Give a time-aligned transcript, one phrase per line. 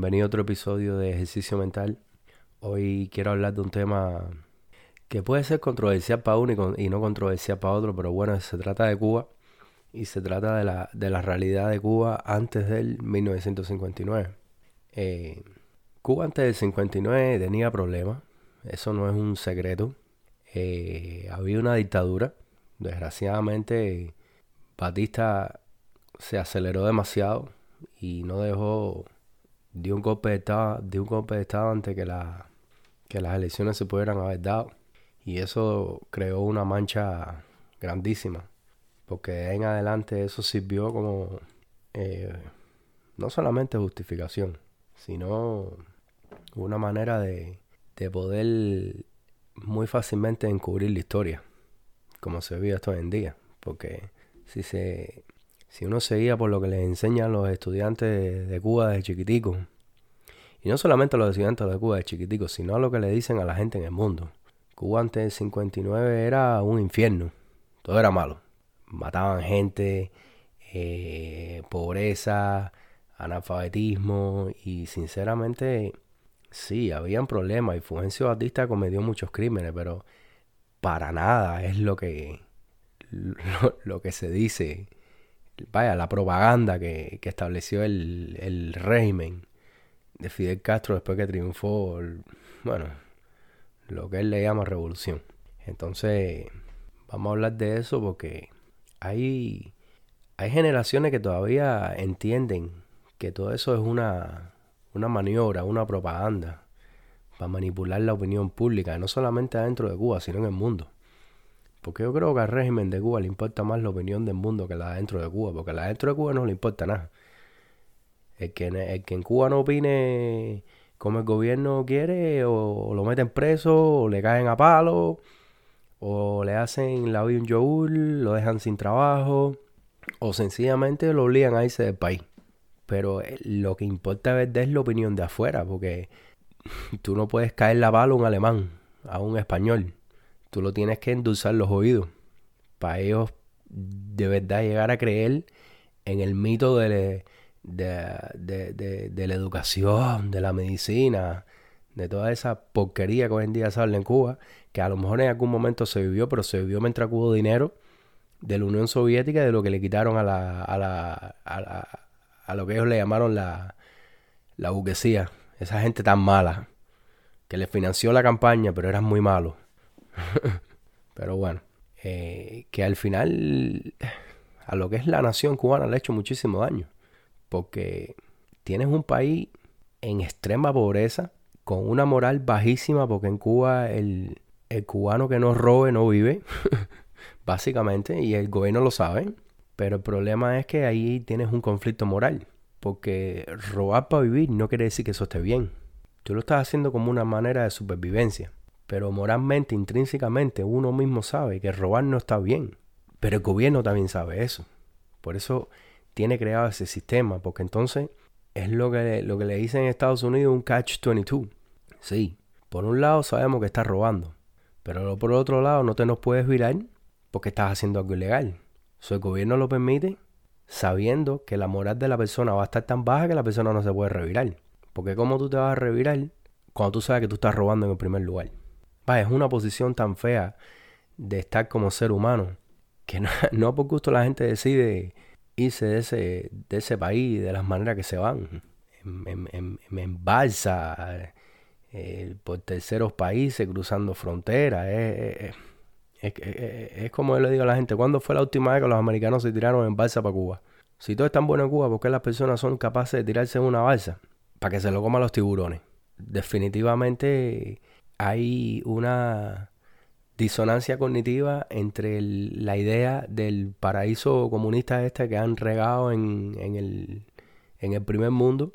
[0.00, 1.98] bienvenido a otro episodio de Ejercicio Mental.
[2.60, 4.30] Hoy quiero hablar de un tema
[5.08, 8.86] que puede ser controversial para uno y, no controversial para otro, pero bueno, se trata
[8.86, 9.28] de Cuba
[9.92, 14.30] y se trata de la, de la realidad de Cuba antes del 1959.
[14.92, 15.42] Eh,
[16.00, 18.22] Cuba antes del 59 tenía problemas,
[18.64, 19.96] eso no es un secreto.
[20.54, 22.32] Eh, había una dictadura,
[22.78, 24.14] desgraciadamente
[24.78, 25.60] Batista
[26.18, 27.50] se aceleró demasiado
[28.00, 29.04] y no dejó
[29.72, 32.06] dio un golpe de estado, dio un golpe de estado antes que
[33.08, 34.70] que las elecciones se pudieran haber dado.
[35.24, 37.44] Y eso creó una mancha
[37.80, 38.44] grandísima
[39.10, 41.40] porque en adelante eso sirvió como
[41.94, 42.32] eh,
[43.16, 44.58] no solamente justificación
[44.94, 45.72] sino
[46.54, 47.58] una manera de,
[47.96, 49.04] de poder
[49.54, 51.42] muy fácilmente encubrir la historia
[52.20, 54.10] como se ve esto hoy en día porque
[54.46, 55.24] si se
[55.70, 59.56] si uno seguía por lo que les enseñan los estudiantes de, Cuba desde chiquitico,
[60.62, 63.44] y no solamente los estudiantes de Cuba de chiquitico, sino lo que le dicen a
[63.44, 64.30] la gente en el mundo.
[64.74, 67.30] Cuba antes del 59 era un infierno,
[67.82, 68.40] todo era malo.
[68.86, 70.10] Mataban gente,
[70.72, 72.72] eh, pobreza,
[73.16, 75.92] analfabetismo y sinceramente
[76.50, 80.04] sí, habían problemas y Fulgencio Batista cometió muchos crímenes, pero
[80.80, 82.40] para nada es lo que,
[83.84, 84.88] lo que se dice
[85.72, 89.46] vaya, la propaganda que, estableció el, régimen
[90.18, 92.00] de Fidel Castro después que triunfó,
[92.64, 92.86] bueno,
[93.88, 95.22] lo que él le llama revolución.
[95.66, 96.46] Entonces,
[97.08, 98.50] vamos a hablar de eso porque
[99.00, 99.72] hay,
[100.36, 102.72] hay generaciones que todavía entienden
[103.18, 104.52] que todo eso es una,
[104.94, 106.64] una maniobra, una propaganda
[107.38, 110.90] para manipular la opinión pública, no solamente adentro de Cuba, sino en el mundo.
[111.80, 114.68] Porque yo creo que al régimen de Cuba le importa más la opinión del mundo
[114.68, 116.86] que la de dentro de Cuba, porque la de dentro de Cuba no le importa
[116.86, 117.10] nada.
[118.38, 120.64] El que, el que en Cuba no opine
[120.98, 125.20] como el gobierno quiere, o, lo meten preso, o le caen a palo,
[126.00, 129.56] o le hacen la vida un yogur, lo dejan sin trabajo,
[130.20, 132.22] o sencillamente lo obligan a irse del país.
[132.86, 136.08] Pero eh, lo que importa es la opinión de afuera, porque
[137.02, 138.70] tú no puedes caer a palo a un alemán,
[139.04, 139.94] a un español
[140.50, 142.08] Tú lo tienes que endulzar los oídos.
[142.78, 143.32] Para ellos
[143.68, 145.44] de verdad llegar a creer
[146.04, 147.24] en el mito de,
[147.62, 151.44] de, la educación, de la medicina,
[151.94, 154.38] de toda esa porquería que hoy en día sale en Cuba,
[154.72, 157.74] que a lo mejor en algún momento se vivió, pero se vivió mientras hubo dinero
[158.40, 161.98] de la Unión Soviética, de lo que le quitaron a la, a la, a,
[162.46, 163.74] a lo que ellos le llamaron la,
[164.56, 166.68] la burguesía, esa gente tan mala,
[167.48, 169.54] que le financió la campaña, pero eran muy malos.
[171.14, 171.60] Pero bueno,
[172.02, 173.94] eh, que al final
[174.66, 176.88] a lo que es la nación cubana le ha hecho muchísimo daño.
[177.48, 178.14] Porque
[178.62, 179.48] tienes un país
[180.00, 181.32] en extrema pobreza,
[181.64, 186.42] con una moral bajísima, porque en Cuba el, el cubano que no robe no vive,
[187.46, 189.34] básicamente, y el gobierno lo sabe.
[189.74, 192.46] Pero el problema es que ahí tienes un conflicto moral,
[192.78, 195.72] porque robar para vivir no quiere decir que eso esté bien.
[196.22, 198.52] Tú lo estás haciendo como una manera de supervivencia.
[198.90, 202.76] Pero moralmente, intrínsecamente, uno mismo sabe que robar no está bien.
[203.20, 204.66] Pero el gobierno también sabe eso.
[205.20, 205.68] Por eso
[206.12, 208.10] tiene creado ese sistema, porque entonces
[208.52, 211.50] es lo que, lo que le dicen en Estados Unidos un catch-22.
[212.00, 212.36] Sí,
[212.68, 214.34] por un lado sabemos que estás robando,
[214.82, 216.74] pero por otro lado no te nos puedes virar
[217.30, 218.56] porque estás haciendo algo ilegal.
[218.98, 220.16] Si el gobierno lo permite,
[220.66, 223.72] sabiendo que la moral de la persona va a estar tan baja que la persona
[223.72, 224.56] no se puede revirar.
[224.92, 226.18] Porque ¿cómo tú te vas a revirar
[226.72, 228.50] cuando tú sabes que tú estás robando en el primer lugar?
[229.18, 230.56] Es una posición tan fea
[231.16, 232.56] de estar como ser humano
[233.10, 233.20] que
[233.52, 235.14] no, por gusto la gente decide
[235.56, 238.62] irse de ese, de ese país de las maneras que se van.
[239.02, 241.32] En, balsa,
[241.92, 244.86] eh, por terceros países, cruzando fronteras.
[244.86, 245.54] Es,
[246.20, 248.98] es, como yo le digo a la gente, ¿cuándo fue la última vez que los
[248.98, 250.62] americanos se tiraron en balsa para Cuba?
[250.98, 253.58] Si todo es tan bueno en Cuba, ¿por qué las personas son capaces de tirarse
[253.58, 254.20] en una balsa?
[254.60, 255.80] Para que se lo coman los tiburones.
[256.18, 257.80] Definitivamente
[258.20, 259.70] hay una
[260.36, 267.24] disonancia cognitiva entre la idea del paraíso comunista este que han regado en, el,
[267.78, 268.72] en el primer mundo,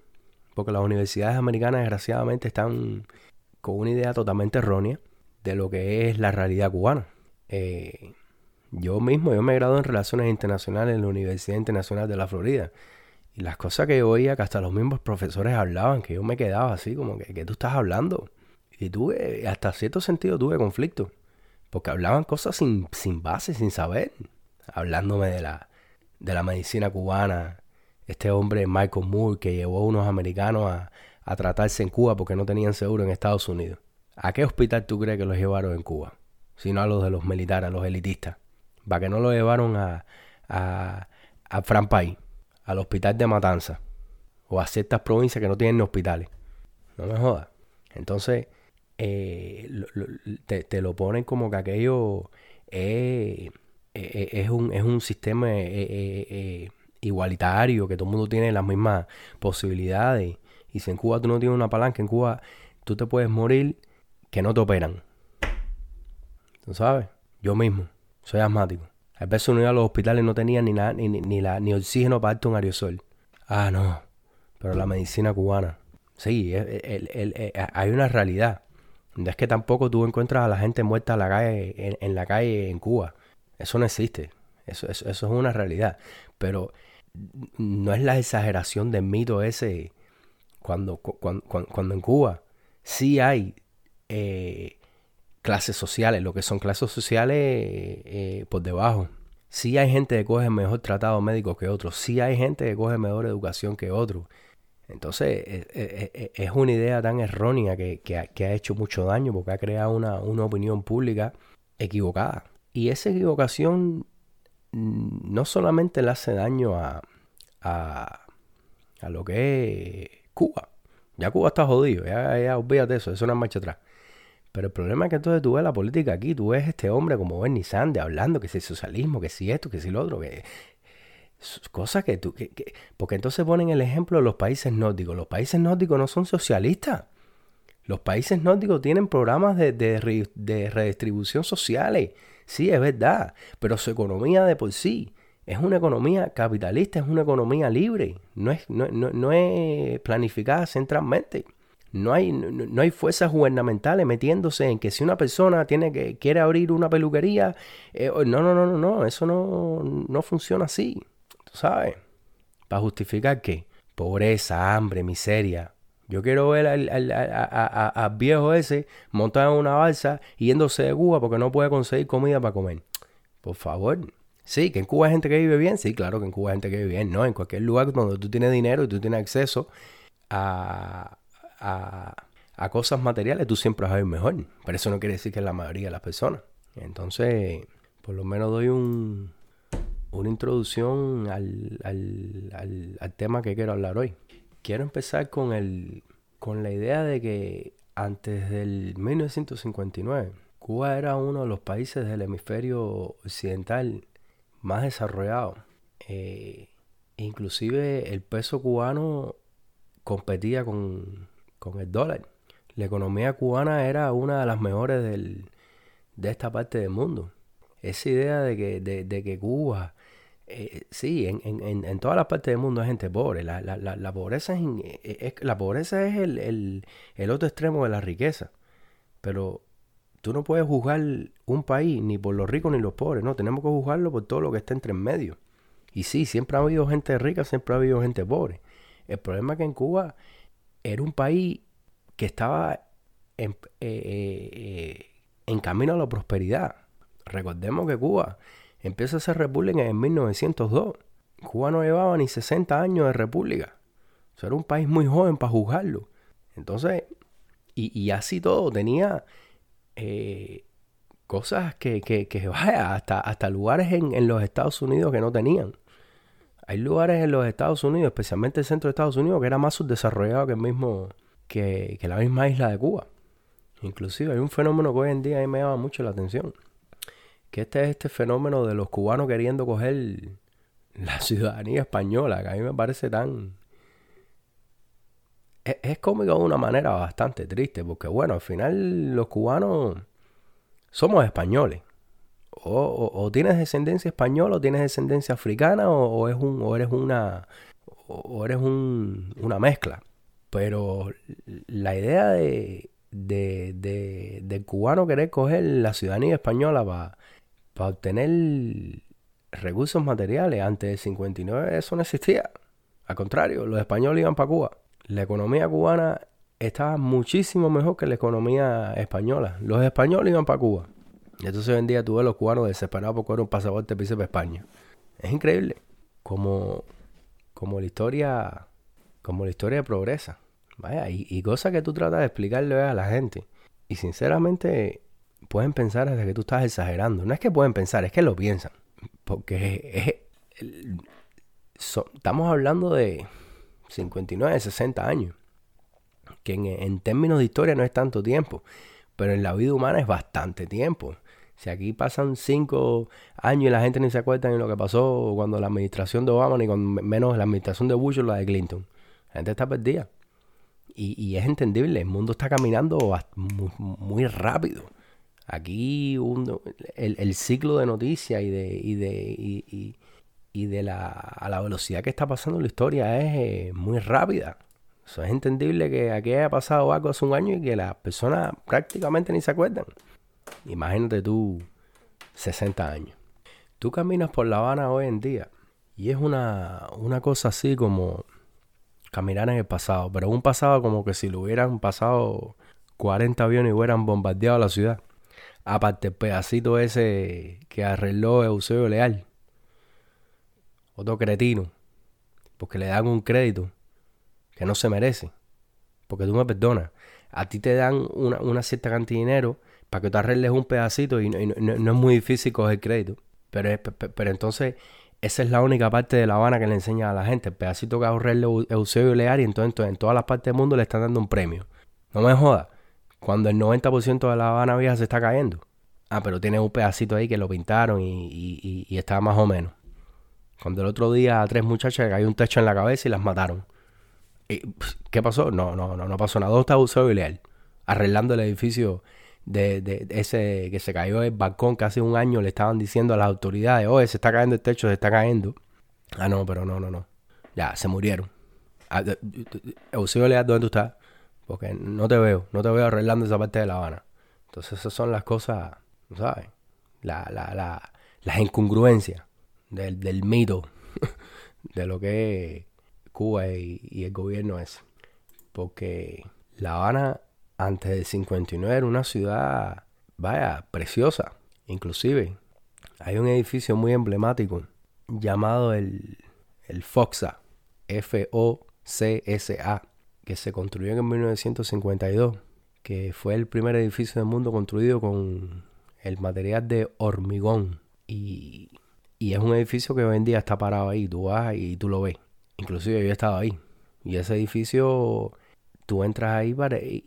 [0.56, 3.06] porque las universidades americanas desgraciadamente están
[3.62, 5.00] con una idea totalmente errónea
[5.44, 7.06] de lo que es la realidad cubana.
[7.48, 8.14] Eh,
[8.72, 12.28] yo mismo, yo me he graduado en Relaciones Internacionales en la Universidad Internacional de la
[12.28, 12.72] Florida.
[13.36, 16.36] Y las cosas que yo oía, que hasta los mismos profesores hablaban, que yo me
[16.36, 18.30] quedaba así, como que, ¿qué tú estás hablando?
[18.78, 21.12] Y tuve, hasta cierto sentido tuve conflicto.
[21.70, 24.12] Porque hablaban cosas sin, sin base, sin saber.
[24.68, 25.70] Hablándome de la,
[26.20, 27.60] de la medicina cubana.
[28.08, 30.92] Este hombre Michael Moore que llevó a unos americanos a,
[31.24, 33.80] a tratarse en Cuba porque no tenían seguro en Estados Unidos.
[34.16, 36.14] ¿A qué hospital tú crees que los llevaron en Cuba?
[36.56, 38.38] Si no a los de los militares, a los elitistas.
[38.88, 40.06] ¿Para que no lo llevaron a,
[40.48, 41.08] a,
[41.50, 42.18] a Franpay,
[42.64, 43.80] al hospital de Matanza?
[44.48, 46.30] O a ciertas provincias que no tienen hospitales.
[46.98, 47.48] No me jodas.
[47.96, 48.48] Entonces,
[48.98, 49.70] eh,
[50.46, 52.30] te, lo ponen como que aquello
[52.68, 53.50] es,
[54.50, 56.70] un, es un sistema eh,
[57.02, 59.08] igualitario, que todo el mundo tiene las mismas
[59.40, 60.38] posibilidades.
[60.72, 62.42] Y si en Cuba tú no tienes una palanca, en Cuba
[62.84, 63.80] tú te puedes morir
[64.30, 65.04] que no te operan.
[66.64, 67.08] ¿Tú sabes?
[67.42, 67.88] Yo mismo,
[68.24, 68.88] soy asmático.
[69.18, 71.74] A veces uno iba a los hospitales no tenía ni, nada, ni, ni, la, ni
[71.74, 73.02] oxígeno para darte un aerosol.
[73.48, 74.02] Ah, no.
[74.60, 75.78] Pero la medicina cubana.
[76.18, 78.64] Sí, hay una realidad.
[79.16, 82.70] Es que tampoco tú encuentras a la gente muerta en la calle, en, la calle
[82.70, 83.16] en Cuba.
[83.58, 84.32] Eso no existe.
[84.68, 85.98] Eso, eso, es una realidad.
[86.38, 86.74] Pero
[87.58, 89.94] no es la exageración del mito ese
[90.60, 92.42] cuando, cuando, cuando en Cuba
[92.84, 93.56] sí hay
[94.10, 94.78] eh,
[95.42, 99.10] clases sociales, lo que son clases sociales eh, por debajo.
[99.50, 102.98] Sí hay gente que coge mejor tratado médico que otros, sí hay gente que coge
[102.98, 104.26] mejor educación que otros.
[104.88, 109.92] Entonces e, es, una idea tan errónea que, ha, hecho mucho daño porque ha creado
[109.96, 111.34] una, opinión pública
[111.80, 112.46] equivocada.
[112.74, 114.06] Y esa equivocación
[114.72, 117.02] no solamente le hace daño a,
[117.62, 118.26] a,
[119.02, 120.70] a lo que es Cuba.
[121.18, 123.78] Ya Cuba está jodido, ya, ya olvídate eso, eso es una marcha atrás.
[124.52, 127.18] Pero el problema es que entonces tú ves la política aquí, tú ves este hombre
[127.18, 130.20] como Bernie Sanders hablando que si el socialismo, que si esto, que si lo otro,
[130.20, 130.46] que
[131.72, 132.34] cosas que tú...
[132.34, 135.16] Que, porque entonces ponen el ejemplo de los países nórdicos.
[135.16, 137.06] Los países nórdicos no son socialistas.
[137.86, 142.12] Los países nórdicos tienen programas de, de, redistribución sociales.
[142.46, 143.34] Sí, es verdad.
[143.60, 145.14] Pero su economía de por sí
[145.46, 148.18] es una economía capitalista, es una economía libre.
[148.34, 151.46] No es, no, no, no es planificada centralmente.
[151.92, 156.42] No hay, no, hay fuerzas gubernamentales metiéndose en que si una persona tiene que, quiere
[156.42, 157.56] abrir una peluquería,
[157.94, 161.02] eh, no, no, no, no, no, eso no, no funciona así,
[161.56, 161.96] sabes.
[162.68, 163.66] ¿Para justificar qué?
[163.96, 165.74] Pobreza, hambre, miseria.
[166.08, 171.40] Yo quiero ver al, al, viejo ese montado en una balsa yéndose de Cuba porque
[171.40, 172.84] no puede conseguir comida para comer.
[173.42, 174.00] Por favor.
[174.44, 175.78] Sí, que en Cuba hay gente que vive bien.
[175.80, 177.12] Sí, claro que en Cuba hay gente que vive bien.
[177.12, 179.68] No, en cualquier lugar donde tú tienes dinero y tú tienes acceso
[180.30, 181.18] a,
[181.60, 184.36] a, cosas materiales, tú siempre vas a ver mejor.
[184.66, 186.42] Pero eso no quiere decir que es la mayoría de las personas.
[186.76, 187.66] Entonces,
[188.02, 189.32] por lo menos doy un,
[190.16, 194.16] una introducción al, al, al, tema que quiero hablar hoy.
[194.62, 196.04] Quiero empezar con, el,
[196.40, 202.22] con la idea de que antes del 1959, Cuba era uno de los países del
[202.22, 204.06] hemisferio occidental
[204.62, 205.60] más desarrollados.
[206.08, 206.70] Eh,
[207.18, 209.36] inclusive el peso cubano
[210.04, 211.28] competía con,
[211.60, 212.28] con el dólar.
[212.76, 215.50] La economía cubana era una de las mejores del,
[216.16, 217.32] de esta parte del mundo.
[217.82, 219.94] Esa idea de que, de, que Cuba,
[220.48, 223.44] eh, sí, en, en, en, todas las partes del mundo hay gente pobre.
[223.44, 224.58] La, la, la, pobreza,
[225.04, 228.52] es, la pobreza es el, el, el otro extremo de la riqueza.
[229.22, 229.62] Pero
[230.22, 231.02] tú no puedes juzgar
[231.46, 234.42] un país ni por los ricos ni los pobres, no, tenemos que juzgarlo por todo
[234.42, 235.38] lo que está entre en medio.
[235.94, 238.60] Y sí, siempre ha habido gente rica, siempre ha habido gente pobre.
[239.08, 240.16] El problema es que en Cuba
[240.84, 241.62] era un país
[242.16, 242.82] que estaba
[243.38, 245.06] en, eh, eh, eh,
[245.46, 246.76] en camino a la prosperidad.
[247.26, 248.40] Recordemos que Cuba
[248.88, 250.96] empieza a ser república en 1902.
[251.44, 253.76] Cuba no llevaba ni 60 años de república.
[254.36, 256.10] O sea, era un país muy joven para juzgarlo.
[256.56, 257.04] Entonces,
[257.78, 259.26] y, así todo, tenía
[261.28, 265.32] cosas que, que, que, vaya, hasta, hasta lugares en, en, los Estados Unidos que no
[265.32, 265.74] tenían.
[266.68, 269.76] Hay lugares en los Estados Unidos, especialmente el centro de Estados Unidos, que era más
[269.76, 271.10] subdesarrollado que el mismo,
[271.48, 273.08] que, la misma isla de Cuba.
[273.82, 276.54] Inclusive hay un fenómeno que hoy en día a me llama mucho la atención.
[277.56, 280.34] Que este es este fenómeno de los cubanos queriendo coger
[280.94, 283.54] la ciudadanía española, que a mí me parece tan...
[285.64, 289.96] Es, cómico de una manera bastante triste, porque bueno, al final los cubanos
[290.92, 291.82] somos españoles
[292.50, 297.48] o, tienes descendencia española o tienes descendencia africana o, es un, o eres una
[298.08, 300.04] o eres un, una mezcla.
[300.50, 301.10] Pero
[301.68, 307.18] la idea de, de, de, del cubano querer coger la ciudadanía española para
[307.76, 309.04] obtener
[309.52, 312.50] recursos materiales antes del 59, eso no existía.
[313.06, 314.72] Al contrario, los españoles iban para Cuba.
[315.08, 316.22] La economía cubana
[316.60, 319.58] estaba muchísimo mejor que la economía española.
[319.62, 320.88] Los españoles iban para Cuba.
[321.40, 324.10] Y entonces hoy en día tú ves los cubanos desesperados por coger un pasaporte para
[324.10, 324.66] para España.
[325.20, 325.82] Es increíble
[326.24, 326.84] como,
[327.54, 328.68] como la historia
[329.26, 330.38] como la historia progresa.
[330.78, 333.48] Vaya, y, y cosas que tú tratas de explicarle a la gente.
[333.88, 335.02] Y sinceramente,
[335.48, 337.26] pueden pensar hasta que tú estás exagerando.
[337.26, 338.72] No es que pueden pensar, es que lo piensan.
[339.24, 340.28] Porque
[341.76, 343.26] estamos hablando de
[343.90, 345.36] 59, 60 años.
[346.44, 348.64] Que en, términos de historia no es tanto tiempo.
[349.16, 351.16] Pero en la vida humana es bastante tiempo.
[351.56, 355.32] Si aquí pasan 5 años y la gente ni se acuerda de lo que pasó
[355.36, 358.46] cuando la administración de Obama, ni con menos la administración de Bush o la de
[358.46, 358.86] Clinton.
[359.30, 360.10] La gente está perdida.
[360.98, 364.84] Y, es entendible, el mundo está caminando muy rápido.
[365.48, 366.18] Aquí
[366.96, 368.50] el, ciclo de noticias y
[370.66, 374.58] de, la, a la velocidad que está pasando la historia es eh, muy rápida.
[375.06, 378.54] Eso es entendible que aquí haya pasado algo hace un año y que las personas
[378.66, 379.86] prácticamente ni se acuerdan.
[380.66, 381.62] Imagínate tú
[382.34, 383.16] 60 años.
[383.78, 385.50] Tú caminas por La Habana hoy en día
[385.96, 388.26] y es una, una cosa así como
[389.12, 392.56] caminar en el pasado, pero un pasado como que si lo hubieran pasado
[392.98, 395.02] 40 aviones y hubieran bombardeado la ciudad.
[395.66, 399.26] Aparte el pedacito ese que arregló Eusebio Leal.
[400.96, 401.72] Otro cretino.
[402.58, 403.72] Porque le dan un crédito
[404.56, 405.32] que no se merece.
[406.08, 406.92] Porque tú me perdonas.
[407.32, 411.20] A ti te dan una, cierta cantidad de dinero para que tú arregles un pedacito
[411.20, 413.18] y, no, es muy difícil coger crédito.
[413.50, 413.70] Pero,
[414.30, 414.76] entonces
[415.22, 417.50] esa es la única parte de La Habana que le enseña a la gente.
[417.50, 420.78] El pedacito que arregle Eusebio Leal y entonces, entonces en todas las partes del mundo
[420.78, 421.66] le están dando un premio.
[422.14, 422.68] No me jodas
[423.26, 425.60] cuando el 90% de la Habana Vieja se está cayendo.
[426.12, 429.74] Ah, pero tiene un pedacito ahí que lo pintaron y, y, estaba más o menos.
[430.62, 433.12] Cuando el otro día a tres muchachas le cayó un techo en la cabeza y
[433.12, 433.66] las mataron.
[434.48, 434.62] ¿Y,
[435.10, 435.50] ¿Qué pasó?
[435.50, 436.52] No, no, no, no pasó nada.
[436.52, 437.42] ¿Dónde está Eusebio Leal?
[437.88, 439.02] Arreglando el edificio
[439.46, 443.16] de, de, ese que se cayó el balcón que hace un año le estaban diciendo
[443.16, 445.56] a las autoridades, oye, se está cayendo el techo, se está cayendo.
[446.16, 447.08] Ah, no, pero no, no, no.
[447.56, 448.30] Ya, se murieron.
[448.88, 449.04] Ah,
[449.92, 450.94] Eusebio Leal, ¿dónde tú estás?
[451.46, 454.04] Porque no te veo, no te veo arreglando esa parte de La Habana.
[454.48, 455.78] Entonces esas son las cosas,
[456.18, 456.48] ¿sabes?
[457.02, 459.24] La, la, la, las incongruencias
[459.70, 460.64] del, del mito
[461.76, 462.68] de lo que
[463.12, 464.82] Cuba y, el gobierno es.
[465.52, 466.26] Porque
[466.58, 467.22] La Habana
[467.58, 469.84] antes del 59 era una ciudad,
[470.18, 471.34] vaya, preciosa.
[471.68, 472.38] Inclusive
[473.00, 474.68] hay un edificio muy emblemático
[475.08, 476.18] llamado el,
[476.64, 477.40] el FOXA,
[477.88, 479.82] F-O-C-S-A
[480.26, 482.38] que se construyó en 1952,
[482.84, 485.64] que fue el primer edificio del mundo construido con
[486.02, 487.80] el material de hormigón.
[488.08, 488.70] Y,
[489.20, 492.02] es un edificio que hoy en día está parado ahí, tú vas y tú lo
[492.02, 492.16] ves.
[492.58, 493.58] Inclusive yo he estado ahí.
[494.04, 495.32] Y ese edificio,
[495.86, 496.56] tú entras ahí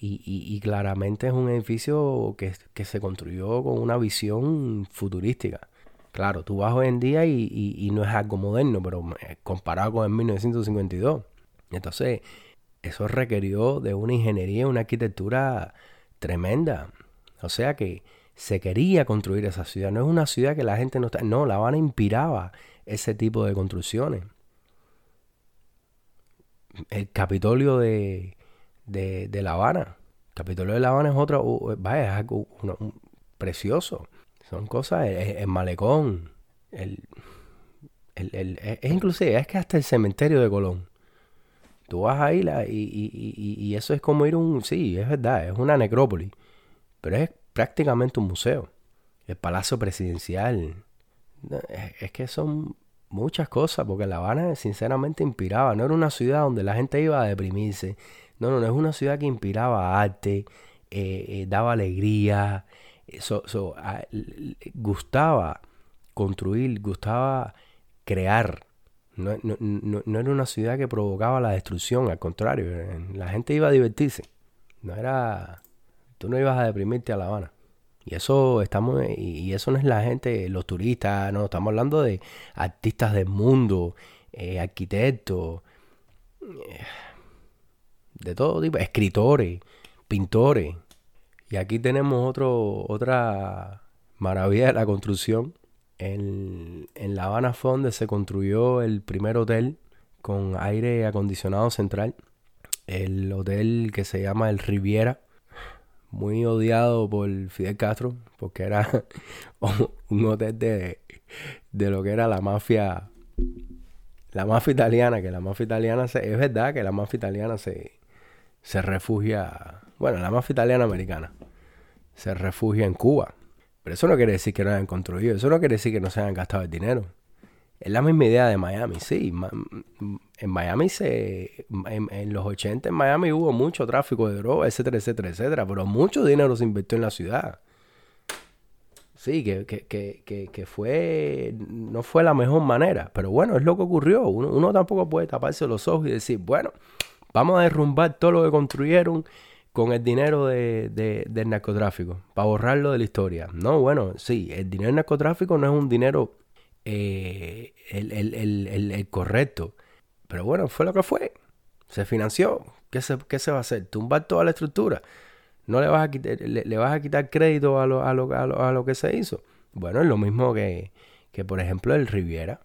[0.00, 5.68] y, claramente es un edificio que, que, se construyó con una visión futurística.
[6.12, 9.04] Claro, tú vas hoy en día y, no es algo moderno, pero
[9.44, 11.22] comparado con el 1952.
[11.70, 12.22] Entonces,
[12.82, 15.74] eso requirió de una ingeniería, una arquitectura
[16.18, 16.90] tremenda.
[17.42, 18.02] O sea que
[18.34, 19.90] se quería construir esa ciudad.
[19.90, 21.22] No es una ciudad que la gente no está.
[21.22, 22.52] No, La Habana inspiraba
[22.86, 24.24] ese tipo de construcciones.
[26.90, 28.36] El Capitolio de,
[28.86, 29.96] de, La Habana.
[30.28, 31.76] El Capitolio de La Habana es otro.
[31.78, 32.46] vaya, es algo
[33.38, 34.06] precioso.
[34.48, 35.08] Son cosas.
[35.08, 36.30] El, malecón.
[36.70, 37.02] El,
[38.14, 40.87] el, es inclusive, es que hasta el cementerio de Colón.
[41.88, 44.62] Tú vas ahí la, y, y, y, eso es como ir a un...
[44.62, 46.30] Sí, es verdad, es una necrópolis.
[47.00, 48.68] Pero es prácticamente un museo.
[49.26, 50.84] El Palacio Presidencial.
[52.00, 52.76] Es, que son
[53.08, 55.74] muchas cosas, porque La Habana sinceramente inspiraba.
[55.74, 57.96] No era una ciudad donde la gente iba a deprimirse.
[58.38, 60.44] No, no, no es una ciudad que inspiraba arte,
[60.90, 62.66] eh, eh, daba alegría,
[64.74, 65.62] gustaba
[66.14, 67.54] construir, gustaba
[68.04, 68.67] crear.
[69.18, 72.66] No, no, no, era una ciudad que provocaba la destrucción, al contrario,
[73.12, 74.22] la gente iba a divertirse.
[74.82, 75.62] No era.
[76.18, 77.52] Tú no ibas a deprimirte a La Habana.
[78.04, 82.20] Y eso estamos, y eso no es la gente, los turistas, no, estamos hablando de
[82.54, 83.96] artistas del mundo,
[84.32, 85.62] eh, arquitectos,
[86.42, 86.86] eh,
[88.14, 89.60] de todo tipo, escritores,
[90.06, 90.76] pintores.
[91.50, 93.82] Y aquí tenemos otro, otra
[94.18, 95.54] maravilla de la construcción,
[95.98, 99.78] en, La Habana fue donde se construyó el primer hotel
[100.22, 102.14] con aire acondicionado central.
[102.86, 105.20] El hotel que se llama el Riviera,
[106.10, 109.04] muy odiado por Fidel Castro, porque era
[110.08, 111.00] un hotel de,
[111.72, 113.10] de lo que era la mafia,
[114.32, 117.98] la mafia italiana, que la mafia italiana se, es verdad que la mafia italiana se,
[118.62, 121.32] se refugia, bueno, la mafia italiana americana
[122.14, 123.34] se refugia en Cuba.
[123.88, 126.10] Pero eso no quiere decir que no hayan construido, eso no quiere decir que no
[126.10, 127.06] se hayan gastado el dinero.
[127.80, 129.32] Es la misma idea de Miami, sí.
[130.36, 131.64] En Miami se.
[131.86, 135.66] En, los 80 en Miami hubo mucho tráfico de droga, etcétera, etcétera, etcétera.
[135.66, 137.60] Pero mucho dinero se invirtió en la ciudad.
[139.14, 141.54] Sí, que, que, que, que, fue.
[141.56, 143.10] No fue la mejor manera.
[143.14, 144.28] Pero bueno, es lo que ocurrió.
[144.28, 146.74] Uno, uno tampoco puede taparse los ojos y decir, bueno,
[147.32, 149.24] vamos a derrumbar todo lo que construyeron
[149.78, 153.48] con el dinero de, del narcotráfico, para borrarlo de la historia.
[153.52, 156.34] No, bueno, sí, el dinero del narcotráfico no es un dinero
[156.84, 159.76] eh, el, correcto.
[160.26, 161.32] Pero bueno, fue lo que fue.
[161.86, 162.64] Se financió.
[162.90, 163.86] ¿Qué se, qué se va a hacer?
[163.86, 165.00] Tumbar toda la estructura.
[165.68, 168.72] No le vas a quitar, le, vas a quitar crédito a lo, a, lo, a,
[168.72, 169.44] lo, que se hizo.
[169.74, 170.90] Bueno, es lo mismo que,
[171.30, 172.62] que, por ejemplo, el Riviera.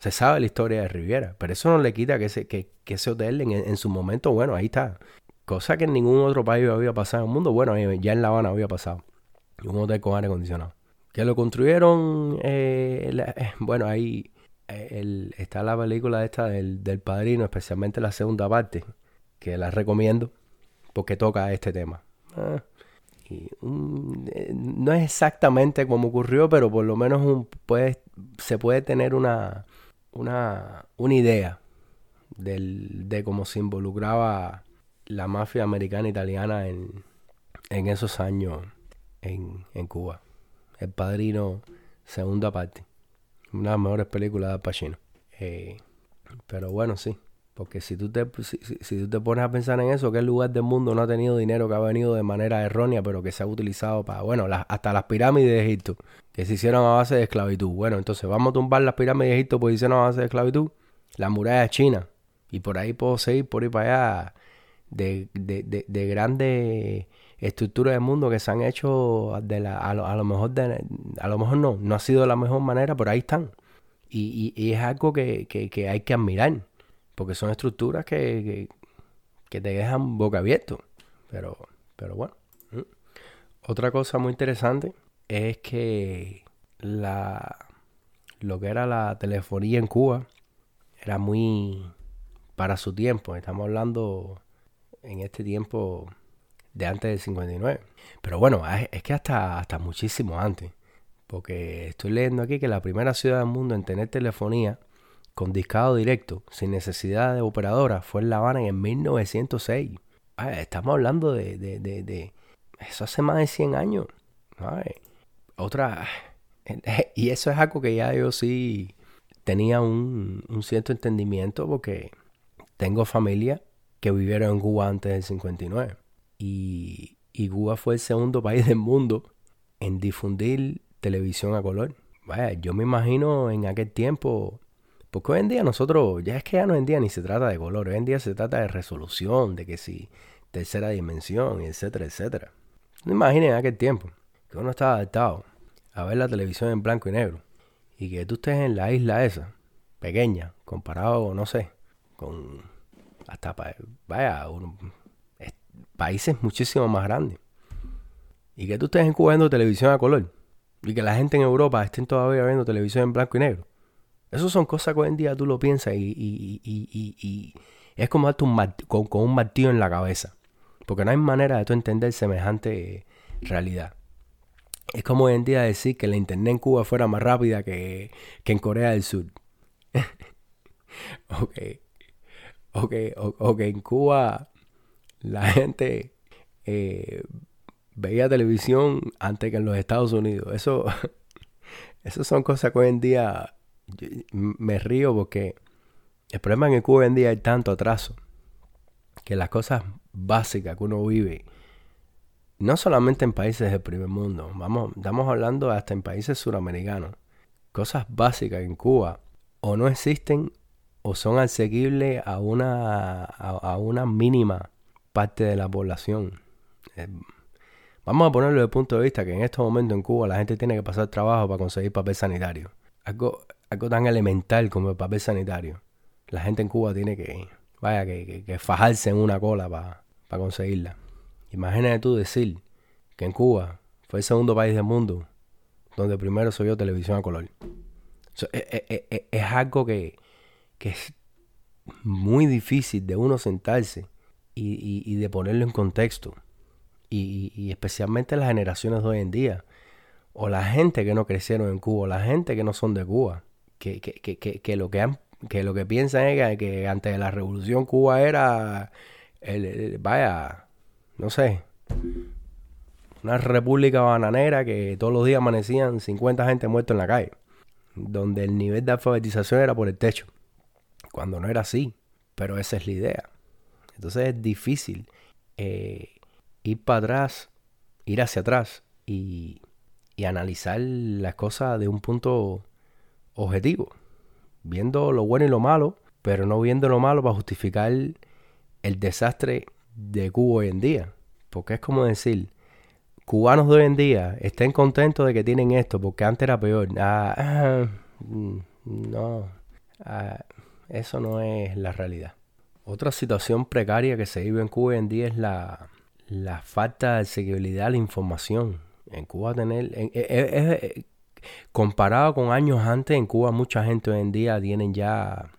[0.00, 2.96] Se sabe la historia de Riviera, pero eso no le quita que ese, que, que
[3.08, 4.98] hotel en, en, su momento, bueno, ahí está.
[5.48, 7.52] Cosa que en ningún otro país había pasado en el mundo.
[7.52, 9.02] Bueno, ya en La Habana había pasado.
[9.64, 10.74] Un hotel con aire acondicionado.
[11.10, 14.30] Que lo construyeron, eh, eh, bueno, ahí
[14.68, 18.84] eh, está la película esta del, del Padrino, especialmente la segunda parte,
[19.38, 20.32] que la recomiendo
[20.92, 22.02] porque toca este tema.
[22.36, 22.62] Ah,
[23.72, 27.48] no es exactamente como ocurrió, pero por lo menos un,
[28.36, 29.64] se puede tener una,
[30.12, 31.58] una, una idea
[32.36, 34.64] del, de cómo se involucraba
[35.08, 37.02] la mafia americana italiana en,
[37.70, 38.62] en esos años
[39.22, 40.20] en, en Cuba.
[40.78, 41.62] El Padrino,
[42.04, 42.84] segunda parte.
[43.52, 44.98] Una de las mejores películas de Pacino.
[45.40, 45.78] Eh,
[46.46, 47.18] pero bueno, sí.
[47.54, 50.62] Porque si tú, te, si, tú te pones a pensar en eso, ¿qué lugar del
[50.62, 53.46] mundo no ha tenido dinero que ha venido de manera errónea, pero que se ha
[53.46, 55.96] utilizado para, bueno, hasta las pirámides de Egipto,
[56.30, 57.70] que se hicieron a base de esclavitud?
[57.70, 60.26] Bueno, entonces vamos a tumbar las pirámides de Egipto porque se hicieron a base de
[60.26, 60.70] esclavitud.
[61.16, 62.06] La muralla china.
[62.50, 64.34] Y por ahí puedo seguir, por ahí para allá,
[64.90, 67.06] de, de, de, de grandes
[67.38, 70.84] estructuras del mundo que se han hecho de la, a, lo, a, lo, mejor de,
[71.20, 73.50] a lo mejor no, no ha sido la mejor manera, pero ahí están.
[74.10, 76.62] Y, y, es algo que, que, hay que admirar,
[77.14, 78.68] porque son estructuras que,
[79.50, 80.80] que, te dejan boca abierto.
[81.30, 81.56] Pero,
[81.96, 82.34] pero bueno.
[83.66, 84.94] Otra cosa muy interesante
[85.28, 86.44] es que
[86.78, 87.58] la,
[88.40, 90.26] lo que era la telefonía en Cuba
[91.02, 91.84] era muy
[92.56, 93.36] para su tiempo.
[93.36, 94.40] Estamos hablando
[95.02, 96.08] en este tiempo
[96.74, 97.80] de antes del 59.
[98.22, 100.72] Pero bueno, es que hasta, hasta muchísimo antes.
[101.26, 104.78] Porque estoy leyendo aquí que la primera ciudad del mundo en tener telefonía
[105.34, 109.92] con discado directo, sin necesidad de operadora, fue en La Habana en 1906.
[110.52, 112.32] estamos hablando de, de, de,
[112.80, 114.06] Eso hace más de 100 años.
[115.56, 116.06] Otra...
[117.14, 118.94] Y eso es algo que ya yo sí
[119.42, 122.10] tenía un cierto entendimiento porque
[122.76, 123.62] tengo familia
[124.00, 125.96] que vivieron en Cuba antes del 59.
[126.38, 127.16] Y,
[127.50, 129.32] Cuba fue el segundo país del mundo
[129.80, 131.94] en difundir televisión a color.
[132.26, 134.60] Vaya, yo me imagino en aquel tiempo,
[135.10, 137.48] porque hoy en día nosotros, ya es que ya no en día ni se trata
[137.48, 140.08] de color, hoy en día se trata de resolución, de que si
[140.50, 142.52] tercera dimensión, etcétera, etcétera.
[143.04, 144.10] No imaginen en aquel tiempo
[144.50, 145.44] que uno estaba adaptado
[145.92, 147.42] a ver la televisión en blanco y negro
[147.96, 149.54] y que tú estés en la isla esa,
[149.98, 151.70] pequeña, comparado, no sé,
[152.16, 152.62] con
[153.28, 153.54] hasta,
[154.08, 154.48] vaya,
[155.96, 157.38] países muchísimo más grandes.
[158.56, 160.32] Y que tú estés viendo televisión a color.
[160.82, 163.68] Y que la gente en Europa estén todavía viendo televisión en blanco y negro.
[164.30, 167.54] Esas son cosas que hoy en día tú lo piensas y, y, y, y
[167.96, 170.36] es como darte un con, con, un martillo en la cabeza.
[170.86, 173.06] Porque no hay manera de tú entender semejante
[173.42, 173.94] realidad.
[174.94, 178.10] Es como hoy en día decir que la internet en Cuba fuera más rápida que,
[178.42, 179.26] que en Corea del Sur.
[181.28, 181.58] ok.
[182.72, 184.50] Ok, ok, en Cuba
[185.20, 186.14] la gente
[186.64, 187.22] eh,
[187.94, 190.54] veía televisión antes que en los Estados Unidos.
[190.54, 190.84] Eso,
[192.04, 193.54] eso son cosas que hoy en día
[194.32, 195.54] me río porque
[196.30, 198.14] el problema es que en Cuba hoy en día hay tanto atraso
[199.24, 201.44] que las cosas básicas que uno vive,
[202.58, 207.14] no solamente en países del primer mundo, vamos, estamos hablando hasta en países suramericanos,
[207.72, 209.20] cosas básicas en Cuba
[209.60, 210.52] o no existen
[211.08, 214.70] o son asequibles a una, a una mínima
[215.12, 216.40] parte de la población.
[216.96, 217.08] Eh,
[218.04, 220.36] vamos a ponerlo desde el punto de vista que en estos momentos en Cuba la
[220.36, 222.72] gente tiene que pasar trabajo para conseguir papel sanitario.
[223.04, 223.40] Algo,
[223.70, 225.80] algo tan elemental como el papel sanitario.
[226.28, 227.48] La gente en Cuba tiene que,
[227.80, 230.96] vaya, que, fajarse en una cola para conseguirla.
[231.52, 232.60] Imagínate tú decir
[233.16, 235.26] que en Cuba fue el segundo país del mundo
[235.96, 237.48] donde primero se vio televisión a color.
[238.52, 240.16] es, algo que,
[240.78, 241.12] que es
[242.02, 244.06] muy difícil de uno sentarse
[244.54, 246.34] y, de ponerlo en contexto.
[247.10, 249.64] Y, especialmente las generaciones de hoy en día.
[250.32, 253.04] O la gente que no crecieron en Cuba, o la gente que no son de
[253.04, 253.44] Cuba.
[253.78, 255.06] que, que, que, que, lo que
[255.48, 258.90] que lo que piensan es que, antes de la revolución Cuba era
[260.00, 260.66] vaya
[261.16, 261.62] no sé
[263.22, 267.30] una república bananera que todos los días amanecían 50 gente muerta en la calle
[267.94, 270.26] donde el nivel de alfabetización era por el techo
[271.18, 271.94] cuando no era así
[272.34, 273.30] pero esa es la idea
[273.96, 275.08] entonces es difícil
[275.56, 276.10] eh,
[276.62, 277.50] ir para atrás
[278.04, 279.60] ir hacia atrás y,
[280.16, 282.62] y analizar las cosas de un punto
[283.34, 283.88] objetivo,
[284.64, 289.66] viendo lo bueno y lo malo, pero no viendo lo malo para justificar el desastre
[289.94, 291.12] de Cuba hoy en día.
[291.50, 292.48] Porque es como decir,
[293.24, 296.88] cubanos de hoy en día estén contentos de que tienen esto, porque antes era peor.
[296.98, 297.86] Ah, ah
[298.20, 299.48] mm, no,
[300.04, 300.44] ah,
[300.88, 302.34] eso no es la realidad.
[302.84, 305.88] Otra situación precaria que se vive en Cuba hoy en día es la,
[306.28, 308.80] la falta de accesibilidad a la información.
[309.10, 309.90] En Cuba tener...
[309.94, 311.04] es,
[311.72, 315.50] comparado con años antes, en Cuba mucha gente hoy en día tienen ya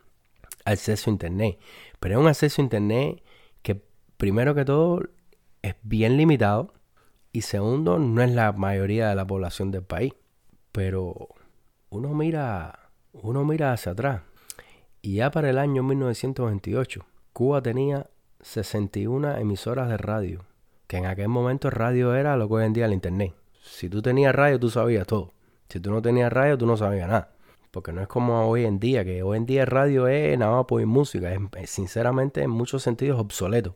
[0.65, 1.59] acceso a Internet.
[1.99, 3.23] Pero es un acceso a Internet
[3.61, 3.81] que
[4.17, 5.03] primero que todo
[5.61, 6.73] es bien limitado
[7.31, 10.13] y segundo no es la mayoría de la población del país.
[10.71, 11.29] Pero
[11.89, 14.21] uno mira, uno mira hacia atrás
[15.01, 18.07] y ya para el año 1928 Cuba tenía
[18.41, 20.49] 61 emisoras de radio
[20.89, 23.35] que en aquel momento radio era lo que hoy en día el internet.
[23.61, 25.31] Si tú tenías radio, tú sabías todo.
[25.69, 27.29] Si tú no tenías radio, tú no sabías nada.
[27.69, 30.65] Porque no es como hoy en día, que hoy en día radio es nada más
[30.65, 31.31] por música.
[31.59, 33.75] Es, sinceramente, en muchos sentidos, obsoleto.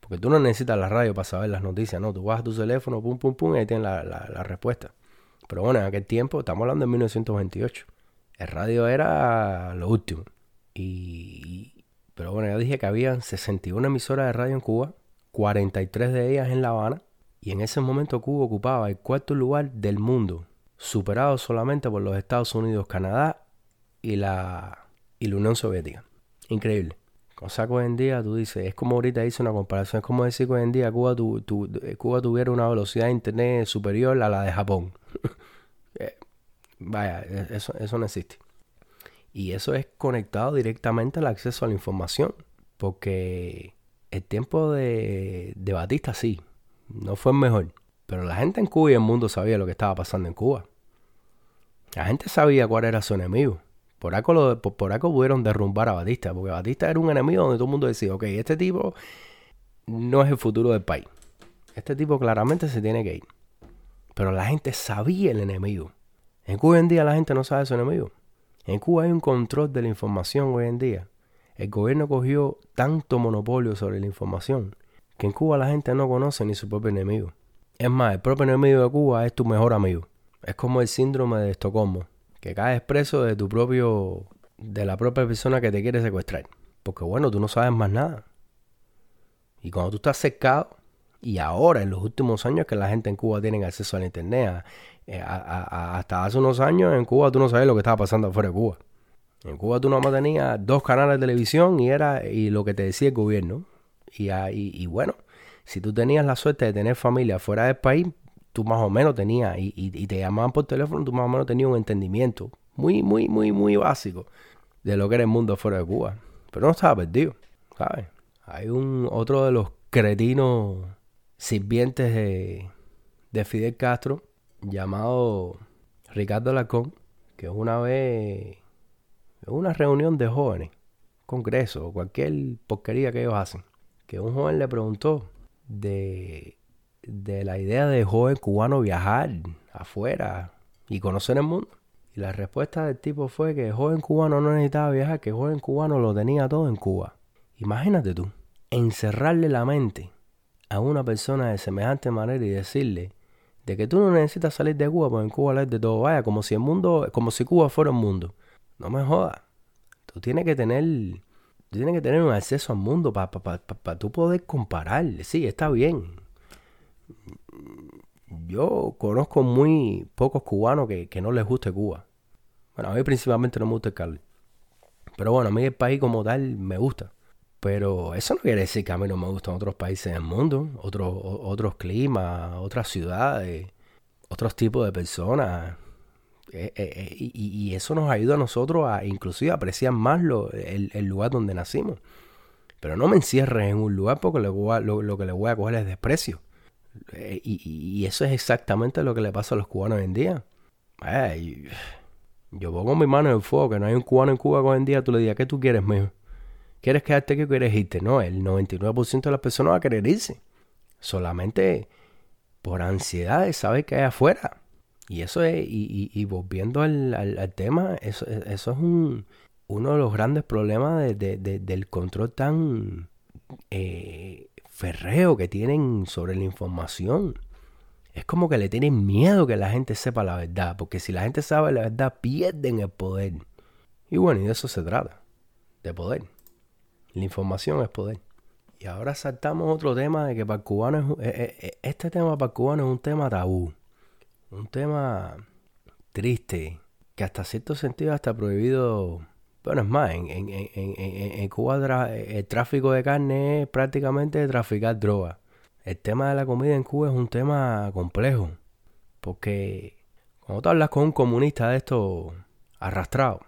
[0.00, 2.12] Porque tú no necesitas la radio para saber las noticias, ¿no?
[2.12, 4.92] Tú vas a tu teléfono, pum, pum, pum, y ahí tienes la, la respuesta.
[5.48, 7.86] Pero bueno, en aquel tiempo, estamos hablando de 1928.
[8.38, 10.24] El radio era lo último.
[10.72, 14.94] Y, pero bueno, ya dije que habían 61 emisoras de radio en Cuba
[15.32, 17.02] 43 de ellas en La Habana,
[17.40, 20.46] y en ese momento Cuba ocupaba el cuarto lugar del mundo,
[20.76, 23.44] superado solamente por los Estados Unidos, Canadá
[24.02, 24.86] y la,
[25.18, 26.04] y la Unión Soviética.
[26.48, 26.96] Increíble.
[27.34, 30.24] Cosa que hoy en día tú dices, es como ahorita hice una comparación, es como
[30.24, 31.44] decir que hoy en día Cuba, tu,
[31.96, 34.92] Cuba tuviera una velocidad de internet superior a la de Japón.
[36.78, 38.38] Vaya, e, eso, eso no existe.
[39.32, 42.34] Y eso es conectado directamente al acceso a la información,
[42.76, 43.74] porque
[44.10, 46.40] el tiempo de, de Batista sí,
[46.88, 47.72] no fue el mejor.
[48.06, 50.64] Pero la gente en Cuba y el mundo sabía lo que estaba pasando en Cuba.
[51.94, 53.60] La gente sabía cuál era su enemigo.
[53.98, 57.66] Por algo, lo, por, pudieron derrumbar a Batista, porque Batista era un enemigo donde todo
[57.66, 58.94] el mundo decía, ok, este tipo
[59.86, 61.06] no es el futuro del país.
[61.74, 63.24] Este tipo claramente se tiene que ir.
[64.14, 65.92] Pero la gente sabía el enemigo.
[66.48, 68.10] En Cuba hoy en día la gente no sabe su enemigo.
[68.66, 71.06] En Cuba hay un control de la información hoy en día
[71.58, 74.76] el gobierno cogió tanto monopolio sobre la información
[75.18, 77.32] que en Cuba la gente no conoce ni su propio enemigo.
[77.76, 80.06] Es más, el propio enemigo de Cuba es tu mejor amigo.
[80.44, 82.06] Es como el síndrome de Estocolmo,
[82.38, 86.46] que caes preso de tu propio de la propia persona que te quiere secuestrar.
[86.84, 88.24] Porque bueno, tú no sabes más nada.
[89.60, 90.76] Y cuando tú estás cercado,
[91.20, 94.62] y ahora en los últimos años que la gente en Cuba tiene acceso al internet,
[95.10, 98.50] eh, hasta hace unos años en Cuba tú no sabes lo que estaba pasando afuera
[98.50, 98.76] de Cuba.
[99.44, 102.82] En Cuba tú nomás tenías dos canales de televisión y era y lo que te
[102.82, 103.64] decía el gobierno.
[104.14, 105.14] Y, y, bueno,
[105.64, 108.06] si tú tenías la suerte de tener familia fuera del país,
[108.52, 111.46] tú más o menos tenías, y, y, te llamaban por teléfono, tú más o menos
[111.46, 114.26] tenías un entendimiento muy, muy, muy, muy básico
[114.82, 116.16] de lo que era el mundo fuera de Cuba.
[116.50, 117.34] Pero no estaba perdido,
[117.78, 118.06] ¿sabes?
[118.44, 120.84] Hay un otro de los cretinos
[121.38, 122.68] sirvientes de,
[123.30, 124.27] de Fidel Castro
[124.62, 125.58] llamado
[126.10, 126.94] Ricardo Lacón,
[127.36, 128.58] que una vez
[129.46, 130.70] una reunión de jóvenes,
[131.26, 132.32] congreso, cualquier
[132.66, 133.64] porquería que ellos hacen,
[134.06, 135.30] que un joven le preguntó
[135.68, 136.58] de,
[137.02, 139.30] de la idea de joven cubano viajar
[139.72, 140.52] afuera
[140.88, 141.68] y conocer el mundo.
[142.14, 145.36] Y la respuesta del tipo fue que el joven cubano no necesitaba viajar, que el
[145.36, 147.16] joven cubano lo tenía todo en Cuba.
[147.56, 148.30] Imagínate tú,
[148.70, 150.10] encerrarle la mente
[150.68, 153.12] a una persona de semejante manera y decirle
[153.68, 156.22] de que tú no necesitas salir de Cuba, porque en Cuba lees de todo, vaya,
[156.22, 158.34] como si el mundo, como si Cuba fuera un mundo.
[158.78, 159.42] No me jodas.
[160.06, 160.82] Tú tienes que tener,
[161.68, 165.04] tú tienes que tener un acceso al mundo para pa, tú poder comparar.
[165.22, 166.02] Sí, está bien.
[168.46, 172.06] Yo conozco muy pocos cubanos que, no les guste Cuba.
[172.74, 174.20] Bueno, a mí principalmente no me gusta el.
[175.16, 177.12] Pero bueno, a mí el país como tal me gusta.
[177.60, 180.68] Pero eso no quiere decir que a mí no me gustan otros países del mundo,
[180.80, 183.68] otros, otros climas, otras ciudades,
[184.28, 185.76] otros tipos de personas.
[186.52, 191.04] Eh, eh, eh, y, eso nos ayuda a nosotros a inclusive apreciar más lo, el,
[191.04, 191.98] lugar donde nacimos.
[192.80, 195.74] Pero no me encierres en un lugar porque lo, lo, que le voy a coger
[195.76, 196.40] es desprecio.
[197.12, 200.44] y, eso es exactamente lo que le pasa a los cubanos hoy en día.
[202.50, 204.76] Yo pongo mi mano en el fuego, que no hay un cubano en Cuba hoy
[204.78, 206.10] en día, tú le digas, ¿qué tú quieres, mijo?
[206.80, 208.00] ¿Quieres quedarte aquí o quieres irte?
[208.00, 210.40] No, el 99% de las personas va a querer irse.
[211.00, 211.88] Solamente
[212.62, 214.60] por ansiedad de saber que hay afuera.
[215.08, 219.24] Y eso es, y, volviendo al, tema, eso, eso es un,
[219.66, 223.08] uno de los grandes problemas del control tan
[223.70, 227.38] eh, ferreo que tienen sobre la información.
[228.12, 231.22] Es como que le tienen miedo que la gente sepa la verdad, porque si la
[231.22, 233.34] gente sabe la verdad, pierden el poder.
[234.10, 235.22] Y bueno, y de eso se trata,
[235.82, 236.24] de poder.
[237.18, 238.20] La información es poder.
[238.78, 242.38] Y ahora saltamos otro tema de que para el cubano es, eh, eh, este tema
[242.38, 243.72] para el cubano es un tema tabú,
[244.50, 245.36] un tema
[246.12, 246.80] triste,
[247.14, 249.20] que hasta cierto sentido está prohibido
[249.68, 254.98] bueno, es más, en, en, en, en Cuba el tráfico de carne es prácticamente traficar
[254.98, 255.40] droga.
[255.84, 258.50] El tema de la comida en Cuba es un tema complejo.
[259.20, 259.98] Porque
[260.40, 262.32] cuando tú hablas con un comunista de esto
[262.80, 263.40] arrastrado,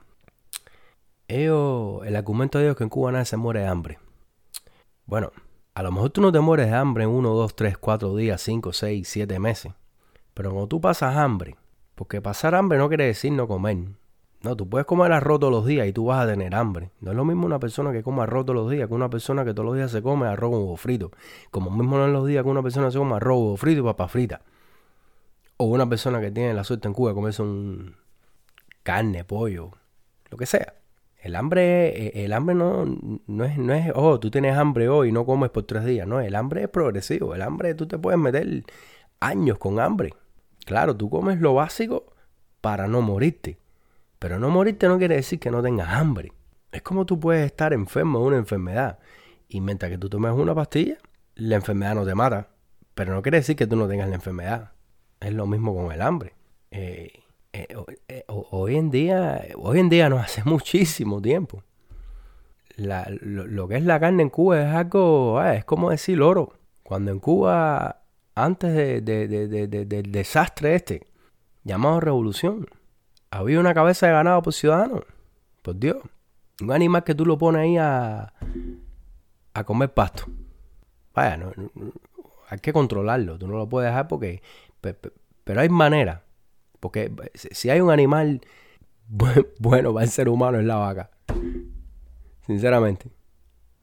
[1.35, 3.99] el argumento de ellos es que en Cuba nadie se muere de hambre.
[5.07, 5.33] Bueno,
[5.75, 8.41] a lo mejor tú no te mueres de hambre en 1, 2, 3, 4 días,
[8.43, 9.73] 5, 6, 7 meses.
[10.35, 11.57] Pero cuando tú pasas hambre,
[11.95, 13.79] porque pasar hambre no quiere decir no comer.
[14.43, 16.91] No, tú puedes comer arroz todos los días y tú vas a tener hambre.
[17.01, 19.45] No es lo mismo una persona que come arroz todos los días que una persona
[19.45, 21.11] que todos los días se come arroz con huevo frito.
[21.51, 23.85] Como mismo no es los días que una persona se come arroz, huevo frito y
[23.85, 24.41] papa frita.
[25.59, 27.97] O una persona que tiene la suerte en Cuba de comerse un
[28.83, 29.73] carne, pollo,
[30.31, 30.80] lo que sea.
[31.23, 32.87] El hambre, eh, el hambre no,
[33.27, 36.07] no, es, no es, oh, tú tienes hambre hoy y no comes por tres días.
[36.07, 37.35] No, el hambre es progresivo.
[37.35, 38.65] El hambre, tú te puedes meter
[39.21, 40.15] años con hambre.
[40.65, 42.15] Claro, tú comes lo básico
[42.61, 43.59] para no morirte.
[44.19, 46.33] Pero no morirte no quiere decir que no tengas hambre.
[46.73, 48.99] Es como tú puedes estar enfermo de una enfermedad.
[49.49, 50.99] Y mientras que tú tomes una pastilla,
[51.35, 52.49] la enfermedad no te mata.
[52.95, 54.73] Pero no quiere decir que tú no tengas la enfermedad.
[55.21, 56.35] Es lo mismo con el hambre.
[56.71, 57.13] Eh,
[57.53, 57.69] eh,
[58.09, 61.63] eh, hoy en día, hoy en día no hace muchísimo tiempo.
[62.77, 66.55] lo, que es la carne en Cuba es algo, ah, es como decir oro.
[66.83, 68.03] Cuando en Cuba,
[68.35, 71.07] antes del desastre este,
[71.63, 72.67] llamado revolución,
[73.31, 75.03] había una cabeza de ganado por ciudadano.
[75.63, 75.99] Por Dios.
[76.61, 78.33] Un animal que tú lo pones ahí a,
[79.55, 80.25] a comer pasto.
[81.15, 81.39] Vaya,
[82.49, 83.39] hay que controlarlo.
[83.39, 84.43] Tú no lo puedes dejar porque...
[84.81, 86.25] Pero hay manera.
[86.81, 88.41] Porque si hay un animal
[89.59, 91.11] bueno para el ser humano es la vaca.
[92.47, 93.11] Sinceramente.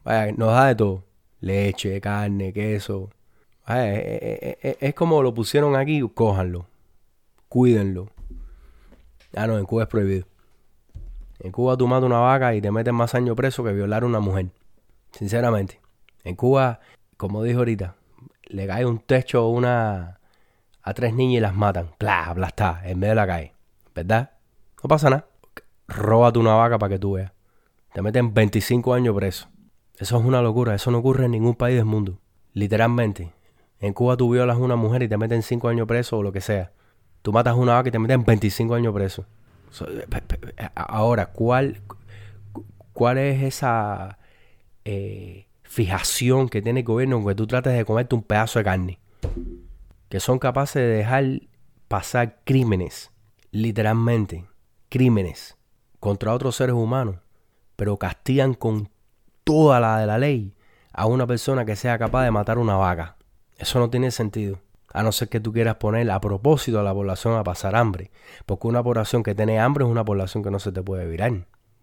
[0.03, 1.03] Vaya, nos da de todo.
[1.39, 3.09] Leche, carne, queso.
[3.67, 6.67] Vaya, es como lo pusieron aquí, cójanlo.
[7.49, 8.09] Cuídenlo.
[9.35, 10.25] Ah, no, en Cuba es prohibido.
[11.39, 14.05] En Cuba tú matas una vaca y te metes más años preso que violar a
[14.07, 14.47] una mujer.
[15.11, 15.79] Sinceramente.
[16.23, 16.79] En Cuba,
[17.15, 17.95] como dijo ahorita,
[18.45, 20.16] le cae un techo a una
[20.87, 21.89] a tres niñas y las matan.
[21.99, 23.53] Bla está, en medio de la calle.
[23.93, 24.31] ¿Verdad?
[24.81, 25.27] No pasa nada.
[25.89, 27.33] Róbate una vaca para que tú veas.
[27.93, 29.49] Te meten 25 años preso.
[29.97, 30.75] Eso es una locura.
[30.75, 32.19] Eso no ocurre en ningún país del mundo.
[32.53, 33.33] Literalmente.
[33.81, 36.31] En Cuba tú violas a una mujer y te meten 5 años preso o lo
[36.31, 36.71] que sea.
[37.21, 39.25] Tú matas a una vaca y te meten 25 años preso.
[40.73, 41.81] Ahora, ¿cuál,
[42.93, 44.19] cuál es esa
[44.85, 48.63] eh, fijación que tiene el gobierno con que tú trates de comerte un pedazo de
[48.63, 48.99] carne?
[50.09, 51.25] Que son capaces de dejar
[51.87, 53.11] pasar crímenes,
[53.51, 54.45] literalmente,
[54.89, 55.57] crímenes
[55.99, 57.17] contra otros seres humanos,
[57.75, 58.89] pero castigan con
[59.43, 60.53] toda la de la ley
[60.93, 63.17] a una persona que sea capaz de matar una vaca.
[63.57, 64.59] Eso no tiene sentido
[64.93, 68.11] a no ser que tú quieras poner a propósito a la población a pasar hambre,
[68.45, 71.31] porque una población que tiene hambre es una población que no se te puede virar.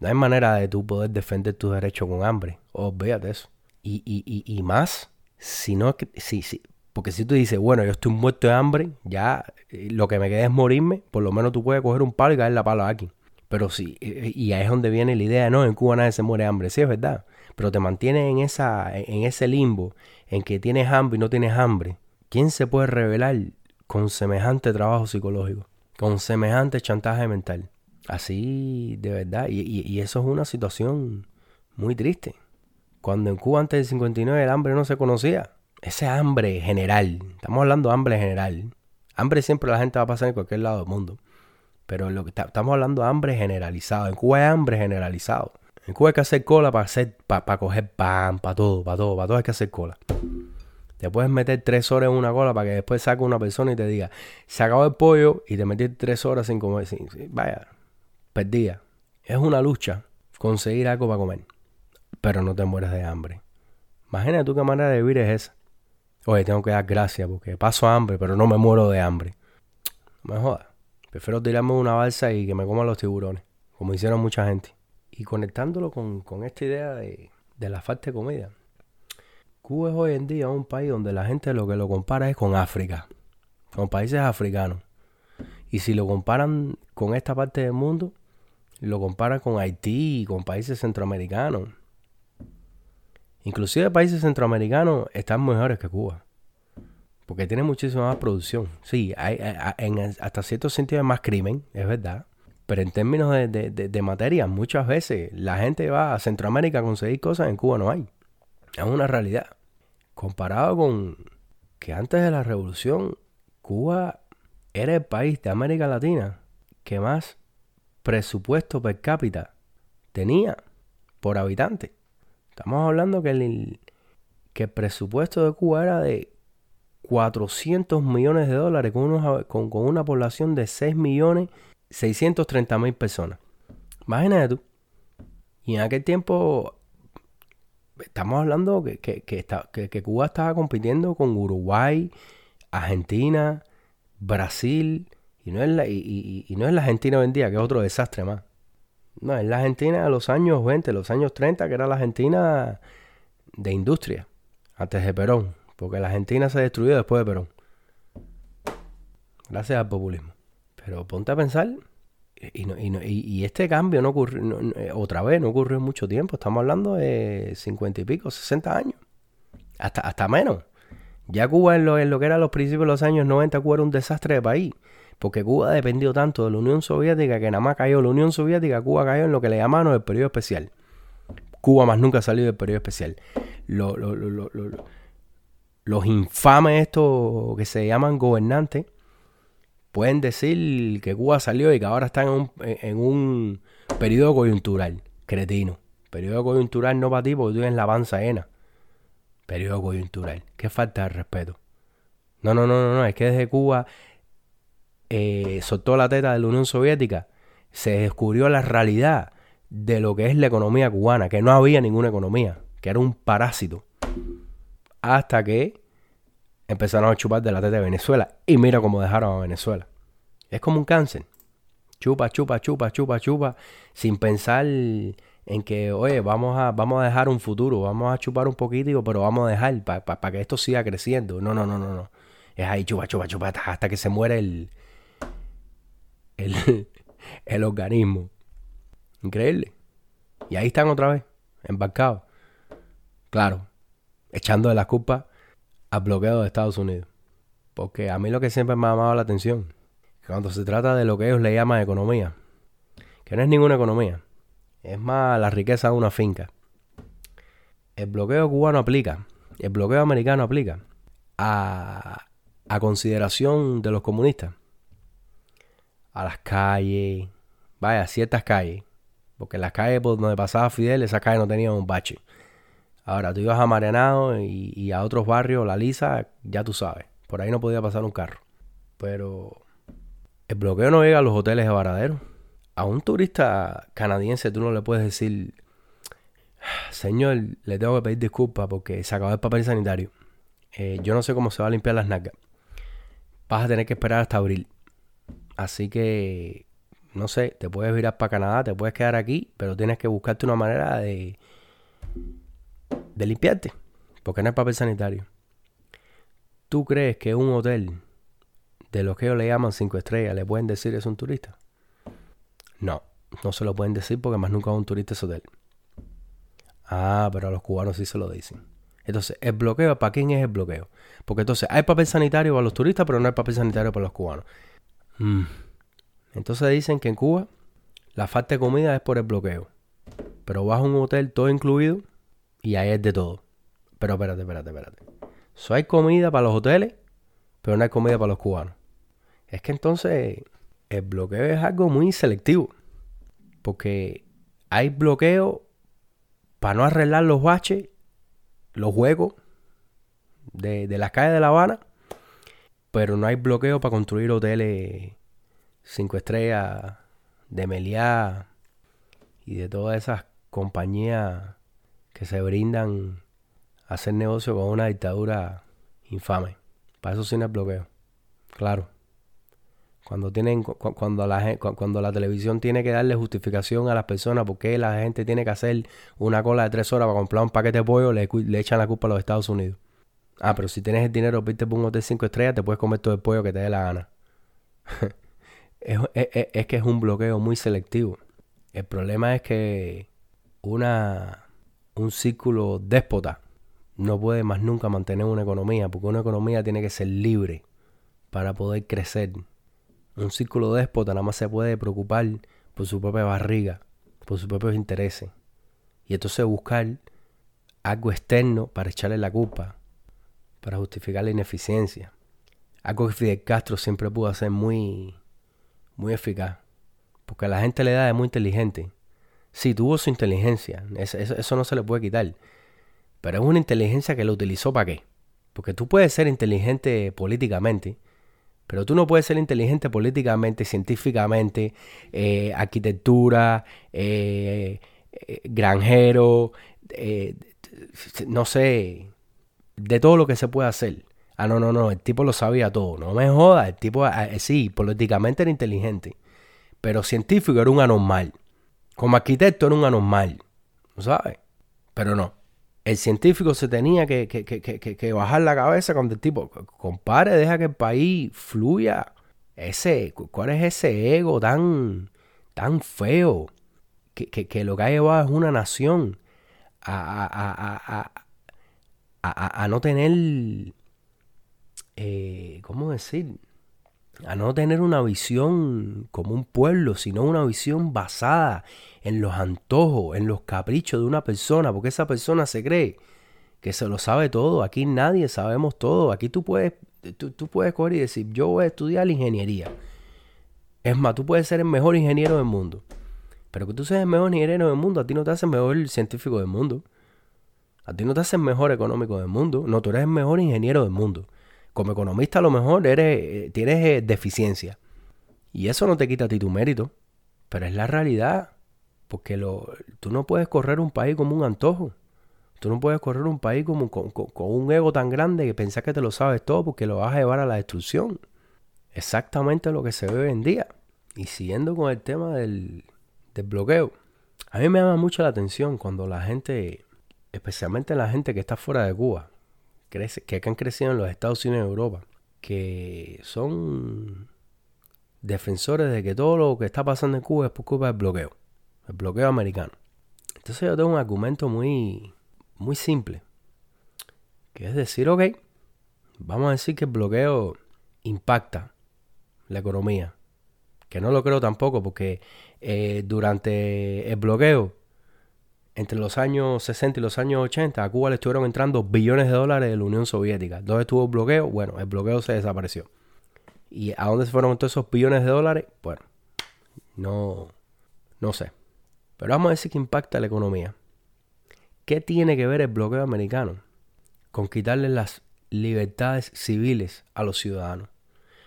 [0.00, 3.48] No hay manera de tú poder defender tus derechos con hambre, olvídate eso.
[3.82, 6.62] Y, y, y, más, si no, si, si,
[6.94, 10.30] porque si tú dices, bueno, yo estoy muerto de hambre, ya eh, lo que me
[10.30, 12.88] queda es morirme, por lo menos tú puedes coger un palo y caer la pala
[12.88, 13.10] aquí.
[13.48, 16.22] Pero sí, eh, y ahí es donde viene la idea, no, en Cuba nadie se
[16.22, 19.94] muere de hambre, sí es verdad, pero te mantienes en, esa, en ese limbo
[20.28, 21.98] en que tienes hambre y no tienes hambre,
[22.34, 23.36] ¿Quién se puede revelar
[23.86, 25.68] con semejante trabajo psicológico?
[25.96, 27.70] Con semejante chantaje mental.
[28.08, 29.46] Así, de verdad.
[29.48, 31.28] Y, eso es una situación
[31.76, 32.34] muy triste.
[33.00, 35.52] Cuando en Cuba antes del 59 el hambre no se conocía.
[35.84, 37.18] Ese hambre general.
[37.34, 38.74] Estamos hablando de hambre general.
[39.16, 41.18] Hambre siempre la gente va a pasar en cualquier lado del mundo.
[41.84, 44.06] Pero lo que estamos hablando de hambre generalizado.
[44.06, 45.52] En Cuba hay hambre generalizado.
[45.86, 49.14] En Cuba hay que hacer cola para hacer, para coger pan, para todo, para todo,
[49.14, 49.98] para todo hay que hacer cola.
[50.96, 53.76] Te puedes meter tres horas en una cola para que después saque una persona y
[53.76, 54.10] te diga,
[54.46, 56.88] se acabó el pollo y te metiste tres horas sin comer.
[57.28, 57.68] vaya,
[58.32, 58.80] perdida.
[59.22, 60.04] Es una lucha
[60.38, 61.40] conseguir algo para comer.
[62.22, 63.42] Pero no te mueres de hambre.
[64.08, 65.63] Imagina tú qué manera de vivir es esa.
[66.26, 69.36] Oye, tengo que dar gracias porque paso hambre, pero no me muero de hambre.
[70.22, 70.66] No me jodas.
[71.10, 74.74] Prefiero tirarme una balsa y que me coman los tiburones, como hicieron mucha gente.
[75.10, 78.50] Y conectándolo con, esta idea de, de la falta de comida.
[79.60, 82.36] Cuba es hoy en día un país donde la gente lo que lo compara es
[82.36, 83.06] con África,
[83.74, 84.82] con países africanos.
[85.70, 88.12] Y si lo comparan con esta parte del mundo,
[88.80, 91.68] lo comparan con Haití y con países centroamericanos.
[93.44, 96.24] Inclusive países centroamericanos están mejores que Cuba.
[97.26, 98.68] Porque tiene muchísima más producción.
[98.82, 99.38] Sí, hay,
[99.78, 102.26] en, hasta cierto sentido hay más crimen, es verdad.
[102.66, 107.20] Pero en términos de, de, materia, muchas veces la gente va a Centroamérica a conseguir
[107.20, 108.08] cosas, en Cuba no hay.
[108.76, 109.56] Es una realidad.
[110.14, 111.16] Comparado con
[111.78, 113.18] que antes de la revolución,
[113.60, 114.20] Cuba
[114.72, 116.40] era el país de América Latina
[116.82, 117.36] que más
[118.02, 119.54] presupuesto per cápita
[120.12, 120.56] tenía
[121.20, 121.92] por habitante.
[122.56, 123.80] Estamos hablando que el,
[124.52, 126.32] que presupuesto de Cuba era de
[127.02, 131.48] 400 millones de dólares con, con, una población de 6 millones
[131.90, 133.40] 630 mil personas.
[134.06, 134.62] Imagínate tú.
[135.64, 136.76] Y en aquel tiempo
[137.98, 142.12] estamos hablando que, que, que, Cuba estaba compitiendo con Uruguay,
[142.70, 143.64] Argentina,
[144.20, 145.08] Brasil,
[145.44, 148.42] y no es la, y, no es la Argentina hoy que es otro desastre más.
[149.20, 152.80] No, es la Argentina de los años 20, los años 30, que era la Argentina
[153.56, 154.26] de industria,
[154.76, 157.48] antes de Perón, porque la Argentina se destruyó después de Perón.
[159.48, 160.32] Gracias al populismo.
[160.76, 161.68] Pero ponte a pensar,
[162.52, 162.66] y,
[163.06, 166.36] y, este cambio no ocurrió, eh, otra vez, no ocurrió en mucho tiempo.
[166.36, 168.94] Estamos hablando de 50 y pico, 60 años.
[169.78, 170.64] Hasta, hasta menos.
[171.26, 173.76] Ya Cuba en lo, en lo que era los principios de los años 90, Cuba
[173.76, 174.72] era un desastre de país.
[175.24, 178.82] Porque Cuba dependió tanto de la Unión Soviética que nada más cayó la Unión Soviética,
[178.82, 180.70] Cuba cayó en lo que le llamaban el periodo especial.
[181.62, 183.16] Cuba más nunca salió del periodo especial.
[185.84, 188.84] los infames estos que se llaman gobernantes
[189.92, 195.00] pueden decir que Cuba salió y que ahora están en un, en periodo coyuntural.
[195.24, 195.78] Cretino.
[196.10, 198.46] Periodo coyuntural no para ti porque tú tienes la panza llena.
[199.46, 200.42] Periodo coyuntural.
[200.58, 201.58] Qué falta de respeto.
[202.42, 203.06] No, no, no, no, no.
[203.06, 203.86] Es que desde Cuba
[205.10, 207.28] eh, soltó la teta de la Unión Soviética,
[207.70, 209.32] se descubrió la realidad
[209.70, 213.14] de lo que es la economía cubana, que no había ninguna economía, que era un
[213.14, 213.84] parásito.
[215.02, 215.80] Hasta que
[216.68, 218.36] empezaron a chupar de la teta de Venezuela.
[218.46, 219.86] Y mira cómo dejaron a Venezuela.
[220.50, 221.26] Es como un cáncer.
[222.00, 223.56] Chupa, chupa, chupa, chupa, chupa,
[223.92, 228.46] sin pensar en que, oye, vamos a, vamos a dejar un futuro, vamos a chupar
[228.46, 231.40] un poquito, pero vamos a dejar para que esto siga creciendo.
[231.40, 232.10] No, no, no, no, no.
[232.56, 234.70] Es ahí chupa, chupa, chupa, hasta que se muere el,
[236.36, 236.88] el,
[237.46, 238.30] el organismo.
[239.22, 239.72] Increíble.
[240.50, 241.24] Y ahí están otra vez,
[241.62, 242.22] embarcados.
[243.30, 243.66] Claro,
[244.30, 245.26] echando de la culpa
[245.90, 247.08] al bloqueo de Estados Unidos.
[247.72, 249.72] Porque a mí lo que siempre me ha llamado la atención,
[250.26, 252.34] cuando se trata de lo que ellos le llaman economía,
[253.24, 254.20] que no es ninguna economía,
[254.82, 256.50] es más la riqueza de una finca.
[257.96, 259.26] El bloqueo cubano aplica,
[259.58, 260.80] el bloqueo americano aplica
[261.38, 262.26] a,
[262.68, 264.54] a consideración de los comunistas
[266.14, 267.28] a las calles,
[267.80, 268.84] vaya, ciertas calles,
[269.36, 272.18] porque las calles por donde pasaba Fidel, esas calles no tenían un bache.
[273.04, 277.42] Ahora tú ibas a Marianao y, a otros barrios, La Lisa, ya tú sabes, por
[277.42, 278.40] ahí no podía pasar un carro.
[278.96, 279.60] Pero
[280.48, 282.20] el bloqueo no llega a los hoteles de Varadero.
[282.76, 285.54] A un turista canadiense tú no le puedes decir,
[286.90, 290.10] señor, le tengo que pedir disculpas porque se acabó el papel sanitario.
[290.72, 292.34] Eh, yo no sé cómo se va a limpiar las nalgas.
[293.48, 294.66] Vas a tener que esperar hasta abril.
[295.56, 296.66] Así que,
[297.14, 300.46] no sé, te puedes virar para Canadá, te puedes quedar aquí, pero tienes que buscarte
[300.46, 301.38] una manera de,
[303.14, 303.72] de limpiarte,
[304.22, 305.26] porque no hay papel sanitario.
[306.68, 308.00] ¿Tú crees que un hotel
[308.90, 311.56] de los que ellos le llaman cinco estrellas le pueden decir es un turista?
[312.80, 313.02] No,
[313.44, 315.42] no se lo pueden decir porque más nunca un turista ese hotel.
[316.86, 318.62] Ah, pero a los cubanos sí se lo dicen.
[319.04, 320.88] Entonces, el bloqueo, ¿para quién es el bloqueo?
[321.24, 324.12] Porque entonces hay papel sanitario para los turistas, pero no hay papel sanitario para los
[324.12, 324.44] cubanos.
[325.18, 325.44] Mm.
[326.34, 327.48] Entonces dicen que en Cuba
[328.14, 329.68] la falta de comida es por el bloqueo.
[330.44, 332.02] Pero vas a un hotel todo incluido
[332.62, 333.42] y ahí es de todo.
[333.98, 335.02] Pero espérate, espérate, espérate.
[335.54, 336.94] So hay comida para los hoteles,
[337.62, 338.74] pero no hay comida para los cubanos.
[339.48, 340.42] Es que entonces
[340.90, 342.70] el bloqueo es algo muy selectivo.
[343.62, 344.24] Porque
[344.70, 345.62] hay bloqueo
[346.60, 347.88] para no arreglar los baches,
[348.74, 349.34] los juegos
[350.52, 351.80] de, de las calles de La Habana
[352.94, 355.14] pero no hay bloqueo para construir hoteles
[355.82, 356.94] cinco estrellas
[357.50, 358.46] de Meliá
[359.44, 361.56] y de todas esas compañías
[362.12, 363.20] que se brindan
[363.88, 365.64] a hacer negocio con una dictadura
[366.08, 366.56] infame.
[367.00, 367.88] Para eso sí no hay bloqueo.
[368.56, 368.88] Claro.
[370.04, 374.78] Cuando, tienen, cuando, la, cuando la televisión tiene que darle justificación a las personas porque
[374.78, 377.84] la gente tiene que hacer una cola de tres horas para comprar un paquete de
[377.84, 378.28] pollo, le,
[378.60, 379.78] echan la culpa a los Estados Unidos.
[380.40, 383.14] Ah, pero si tienes el dinero, por un hotel cinco estrellas, te puedes comer todo
[383.14, 384.08] el pollo que te dé la gana.
[385.80, 388.18] es, es, que es un bloqueo muy selectivo.
[388.72, 390.10] El problema es que
[390.62, 391.46] una,
[391.94, 393.40] un círculo déspota
[393.96, 397.62] no puede más nunca mantener una economía, porque una economía tiene que ser libre
[398.30, 399.32] para poder crecer.
[400.16, 402.26] Un círculo déspota nada más se puede preocupar
[402.74, 403.80] por su propia barriga,
[404.24, 405.30] por sus propios intereses.
[406.06, 406.98] Y entonces buscar
[407.82, 409.76] algo externo para echarle la culpa,
[410.64, 412.10] para justificar la ineficiencia.
[412.82, 415.14] Algo que Fidel Castro siempre pudo hacer muy,
[415.94, 416.56] muy eficaz.
[417.26, 418.90] Porque a la gente le da de muy inteligente.
[419.52, 422.34] Sí, tuvo su inteligencia, eso, eso no se le puede quitar.
[423.20, 425.02] Pero es una inteligencia que lo utilizó para qué.
[425.52, 427.98] Porque tú puedes ser inteligente políticamente,
[428.66, 431.74] pero tú no puedes ser inteligente políticamente, científicamente,
[432.10, 434.80] eh, arquitectura, eh,
[435.12, 436.52] eh, granjero,
[438.26, 439.13] no sé,
[439.76, 441.04] de todo lo que se puede hacer.
[441.36, 442.98] Ah, no, no, no, el tipo lo sabía todo.
[442.98, 446.16] No me jodas, el tipo, ah, sí, políticamente era inteligente,
[446.80, 448.32] pero científico era un anormal.
[448.96, 450.38] Como arquitecto era un anormal,
[450.98, 451.38] ¿sabes?
[451.94, 452.44] Pero no
[452.84, 457.64] el científico se tenía que, que, bajar la cabeza cuando el tipo, compare, deja que
[457.64, 459.14] el país fluya.
[459.56, 462.10] Ese, ¿cuál es ese ego tan,
[462.54, 463.46] tan feo?
[464.14, 466.18] Que, lo que ha llevado es una nación
[466.82, 468.23] a, a, a,
[469.32, 470.74] a no tener,
[471.96, 473.38] eh, ¿cómo decir?
[474.26, 478.64] A no tener una visión como un pueblo, sino una visión basada
[479.02, 482.96] en los antojos, en los caprichos de una persona, porque esa persona se cree
[483.60, 484.62] que se lo sabe todo.
[484.62, 486.12] Aquí nadie sabemos todo.
[486.12, 486.74] Aquí tú puedes,
[487.16, 489.72] tú, puedes coger y decir, yo voy a estudiar ingeniería.
[490.82, 492.84] Es más, tú puedes ser el mejor ingeniero del mundo.
[493.50, 495.52] Pero que tú seas el mejor ingeniero del mundo, a ti no te hace el
[495.52, 496.82] mejor científico del mundo.
[497.84, 499.64] A ti no te hace el mejor económico del mundo.
[499.66, 501.26] No, tú eres el mejor ingeniero del mundo.
[501.72, 504.78] Como economista a lo mejor eres, eh, tienes eh, deficiencia.
[505.52, 506.90] Y eso no te quita a ti tu mérito.
[507.48, 508.50] Pero es la realidad.
[509.08, 509.68] Porque lo,
[510.00, 511.92] tú no puedes correr un país como un antojo.
[512.58, 515.92] Tú no puedes correr un país como, con, un ego tan grande que pensás que
[515.92, 518.18] te lo sabes todo porque lo vas a llevar a la destrucción.
[518.92, 520.68] Exactamente lo que se ve hoy en día.
[521.14, 522.84] Y siguiendo con el tema del,
[523.34, 523.92] del bloqueo.
[524.50, 526.83] A mí me llama mucho la atención cuando la gente,
[527.34, 529.30] especialmente la gente que está fuera de Cuba,
[529.88, 532.04] que han crecido en los Estados Unidos y Europa,
[532.40, 534.28] que son
[535.22, 538.36] defensores de que todo lo que está pasando en Cuba es por culpa del bloqueo
[538.88, 539.72] el bloqueo americano.
[540.36, 542.14] Entonces yo tengo un argumento muy,
[542.56, 543.22] muy simple,
[544.52, 545.22] que es decir, ok,
[546.18, 547.56] vamos a decir que el bloqueo
[548.02, 548.74] impacta
[549.48, 550.14] la economía,
[550.88, 552.20] que no lo creo tampoco porque
[552.60, 554.74] eh, durante el bloqueo,
[555.74, 559.32] entre los años 60 y los años 80, a Cuba le estuvieron entrando billones de
[559.32, 560.60] dólares de la Unión Soviética.
[560.60, 561.48] ¿Dónde estuvo el bloqueo?
[561.48, 562.90] Bueno, el bloqueo se desapareció.
[563.70, 565.64] ¿Y a dónde se fueron todos esos billones de dólares?
[565.82, 566.02] Bueno,
[566.96, 567.48] no,
[568.20, 568.52] no sé.
[569.16, 570.74] Pero vamos a decir que impacta la economía.
[571.84, 573.56] ¿Qué tiene que ver el bloqueo americano
[574.30, 577.88] con quitarle las libertades civiles a los ciudadanos?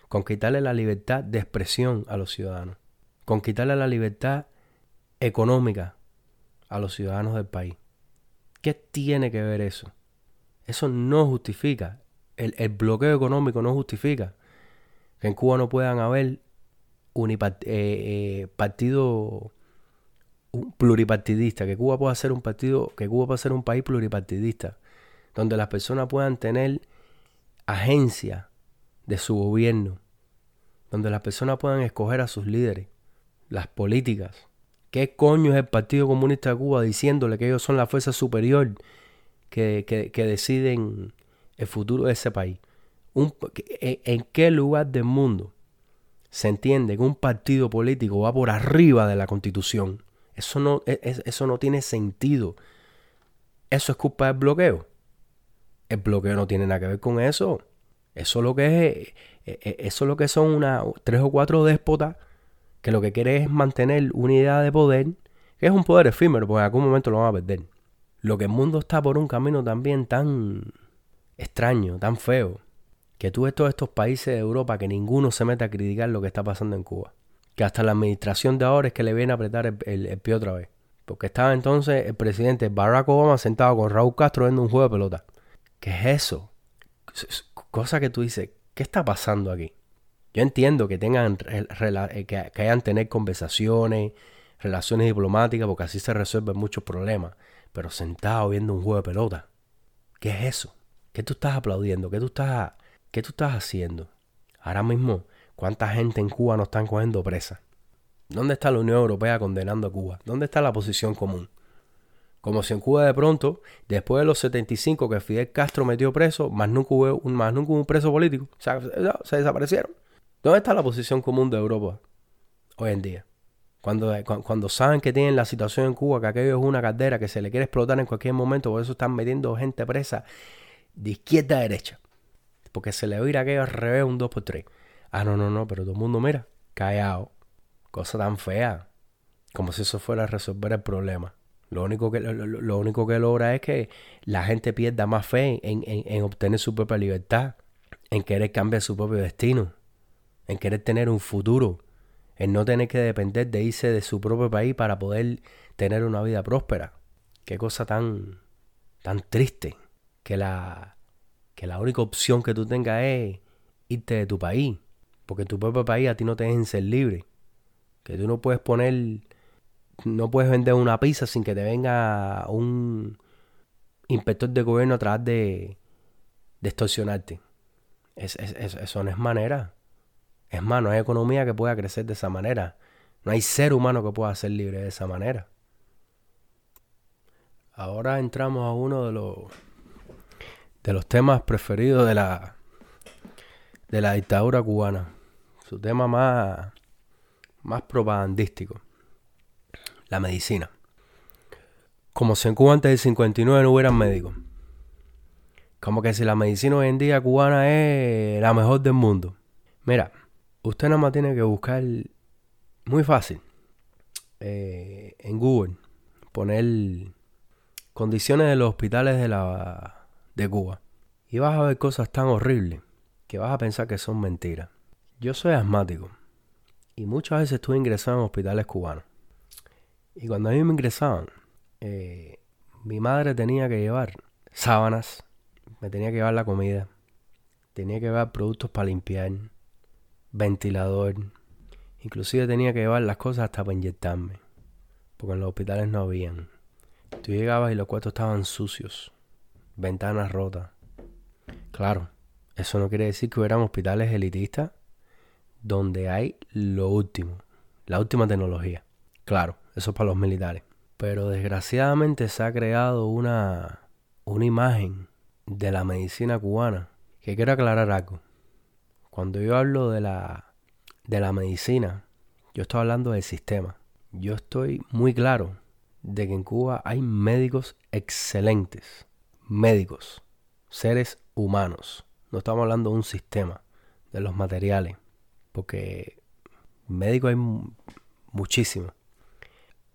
[0.07, 2.78] Con quitarle la libertad de expresión a los ciudadanos.
[3.25, 4.45] Con quitarle la libertad
[5.19, 5.96] económica
[6.70, 7.76] a los ciudadanos del país.
[8.61, 9.91] ¿Qué tiene que ver eso?
[10.65, 12.01] Eso no justifica.
[12.36, 14.36] El, bloqueo económico no justifica
[15.20, 16.39] que en Cuba no puedan haber
[17.13, 19.51] unipart eh, eh, partidos
[20.78, 24.78] pluripartidista, que Cuba pueda ser un partido, que Cuba pueda ser un país pluripartidista,
[25.36, 26.82] donde las personas puedan tener
[27.65, 28.49] agencia
[29.05, 29.99] de su gobierno,
[30.91, 32.88] donde las personas puedan escoger a sus líderes,
[33.49, 34.46] las políticas.
[34.91, 38.71] ¿Qué coño es el Partido Comunista de Cuba diciéndole que ellos son la fuerza superior
[39.49, 41.13] que, que, deciden
[41.57, 42.57] el futuro de ese país?
[43.15, 45.51] ¿En qué lugar del mundo
[46.29, 50.03] se entiende que un partido político va por arriba de la constitución?
[50.35, 52.55] Eso no, e, eso no tiene sentido.
[53.69, 54.88] Eso es culpa del bloqueo.
[55.89, 57.61] El bloqueo no tiene nada que ver con eso.
[58.15, 59.13] Eso lo que es,
[59.45, 62.15] e, e, eso lo que son una, tres o cuatro déspotas
[62.88, 65.07] que lo que quieren es mantener una idea de poder,
[65.57, 67.65] que es un poder efímero, porque en algún momento lo van a perder.
[68.21, 70.71] Lo que el mundo está por un camino también tan
[71.35, 72.61] extraño, tan feo,
[73.17, 76.21] que tú ves todos estos países de Europa que ninguno se mete a criticar lo
[76.21, 77.13] que está pasando en Cuba
[77.55, 80.53] que hasta la administración de ahora es que le viene a apretar el, pie otra
[80.53, 80.69] vez.
[81.03, 84.91] Porque estaba entonces el presidente Barack Obama sentado con Raúl Castro viendo un juego de
[84.91, 85.25] pelota.
[85.81, 86.51] ¿Qué es eso?
[87.69, 89.73] Cosa que tú dices, ¿qué está pasando aquí?
[90.38, 94.11] Yo entiendo que tengan eh, que, hayan tener conversaciones,
[94.59, 97.33] relaciones diplomáticas, porque así se resuelven muchos problemas.
[97.73, 99.47] Pero sentado viendo un juego de pelota,
[100.19, 100.75] ¿qué es eso?
[101.11, 102.11] ¿Qué tú estás aplaudiendo?
[102.11, 102.73] ¿Qué tú estás,
[103.09, 104.11] qué tú estás haciendo?
[104.59, 105.23] Ahora mismo,
[105.55, 107.61] ¿cuánta gente en Cuba no están cogiendo presa?
[108.29, 110.19] ¿Dónde está la Unión Europea condenando a Cuba?
[110.23, 111.49] ¿Dónde está la posición común?
[112.41, 116.51] Como si en Cuba de pronto, después de los 75 que Fidel Castro metió preso,
[116.51, 118.47] más nunca hubo un, más nunca un preso político.
[118.59, 119.97] Se desaparecieron.
[120.43, 121.99] ¿Dónde está la posición común de Europa
[122.77, 123.25] hoy en día?
[123.81, 124.13] Cuando,
[124.43, 127.41] cuando saben que tienen la situación en Cuba, que aquello es una caldera que se
[127.41, 130.25] le quiere explotar en cualquier momento, por eso están metiendo gente presa
[130.93, 131.99] de izquierda a derecha.
[132.71, 134.65] Porque se le va a ir aquello al revés un 2x3.
[135.11, 137.31] Ah, no, no, no, pero todo el mundo mira, callado.
[137.91, 138.89] Cosa tan fea.
[139.53, 141.33] Como si eso fuera a resolver el problema.
[141.69, 143.89] Lo único que, lo, único que logra es que
[144.23, 147.55] la gente pierda más fe en, en, obtener su propia libertad,
[148.09, 149.73] en querer cambiar su propio destino,
[150.47, 151.79] en querer tener un futuro,
[152.35, 155.41] en no tener que depender de irse de su propio país para poder
[155.75, 156.93] tener una vida próspera.
[157.45, 158.39] Qué cosa tan,
[159.01, 159.75] tan triste
[160.23, 160.97] que la,
[161.55, 163.39] que la única opción que tú tengas es
[163.89, 164.77] irte de tu país,
[165.25, 167.25] porque tu propio país a ti no te dejen ser libre,
[168.03, 169.21] que tú no puedes poner
[170.05, 173.17] no puedes vender una pizza sin que te venga un
[174.07, 175.77] inspector de gobierno atrás de,
[176.61, 177.39] de extorsionarte.
[178.15, 179.73] eso no es manera.
[180.49, 182.77] Es más, no hay economía que pueda crecer de esa manera.
[183.23, 185.47] No hay ser humano que pueda ser libre de esa manera.
[187.73, 189.51] Ahora entramos a uno de los
[190.83, 192.55] de los temas preferidos de la
[193.89, 195.09] de la dictadura cubana.
[195.67, 196.71] Su tema más
[197.63, 198.81] más propagandístico
[200.09, 200.69] la medicina.
[202.13, 204.33] Como si en Cuba antes del 59 no hubieran médicos.
[205.79, 209.35] Como que si la medicina hoy en día cubana es la mejor del mundo.
[209.83, 210.11] Mira,
[210.68, 211.84] usted nada más tiene que buscar
[212.86, 213.41] muy fácil
[214.39, 215.76] eh, en Google,
[216.32, 217.11] poner
[217.93, 220.82] condiciones de los hospitales de, la, de Cuba.
[221.30, 222.82] Y vas a ver cosas tan horribles
[223.28, 224.70] que vas a pensar que son mentiras.
[225.20, 226.09] Yo soy asmático
[226.95, 229.03] y muchas veces estuve ingresado en hospitales cubanos.
[230.15, 231.28] Y cuando a mí me ingresaban,
[231.82, 232.39] eh,
[232.84, 234.13] mi madre tenía que llevar
[234.51, 235.24] sábanas,
[235.82, 236.88] me tenía que llevar la comida,
[237.74, 239.32] tenía que llevar productos para limpiar,
[240.32, 241.15] ventilador,
[241.99, 244.39] inclusive tenía que llevar las cosas hasta para inyectarme,
[245.17, 246.49] porque en los hospitales no habían.
[247.21, 249.11] Tú llegabas y los cuartos estaban sucios,
[249.75, 250.69] ventanas rotas.
[251.71, 252.09] Claro,
[252.55, 254.71] eso no quiere decir que hubieran hospitales elitistas
[255.61, 257.38] donde hay lo último,
[257.86, 258.84] la última tecnología.
[259.25, 260.63] Claro, eso es para los militares.
[260.97, 263.82] Pero desgraciadamente se ha creado una,
[264.23, 265.07] una imagen
[265.45, 266.89] de la medicina cubana
[267.21, 268.19] que quiero aclarar algo.
[269.18, 270.53] Cuando yo hablo de la,
[271.07, 272.05] de la medicina,
[272.53, 273.78] yo estoy hablando del sistema.
[274.11, 275.57] Yo estoy muy claro
[276.03, 279.07] de que en Cuba hay médicos excelentes.
[279.47, 280.22] Médicos.
[280.70, 282.05] Seres humanos.
[282.30, 283.63] No estamos hablando de un sistema,
[284.11, 284.97] de los materiales.
[285.51, 286.22] Porque
[286.88, 287.38] médicos hay
[288.32, 288.91] muchísimos.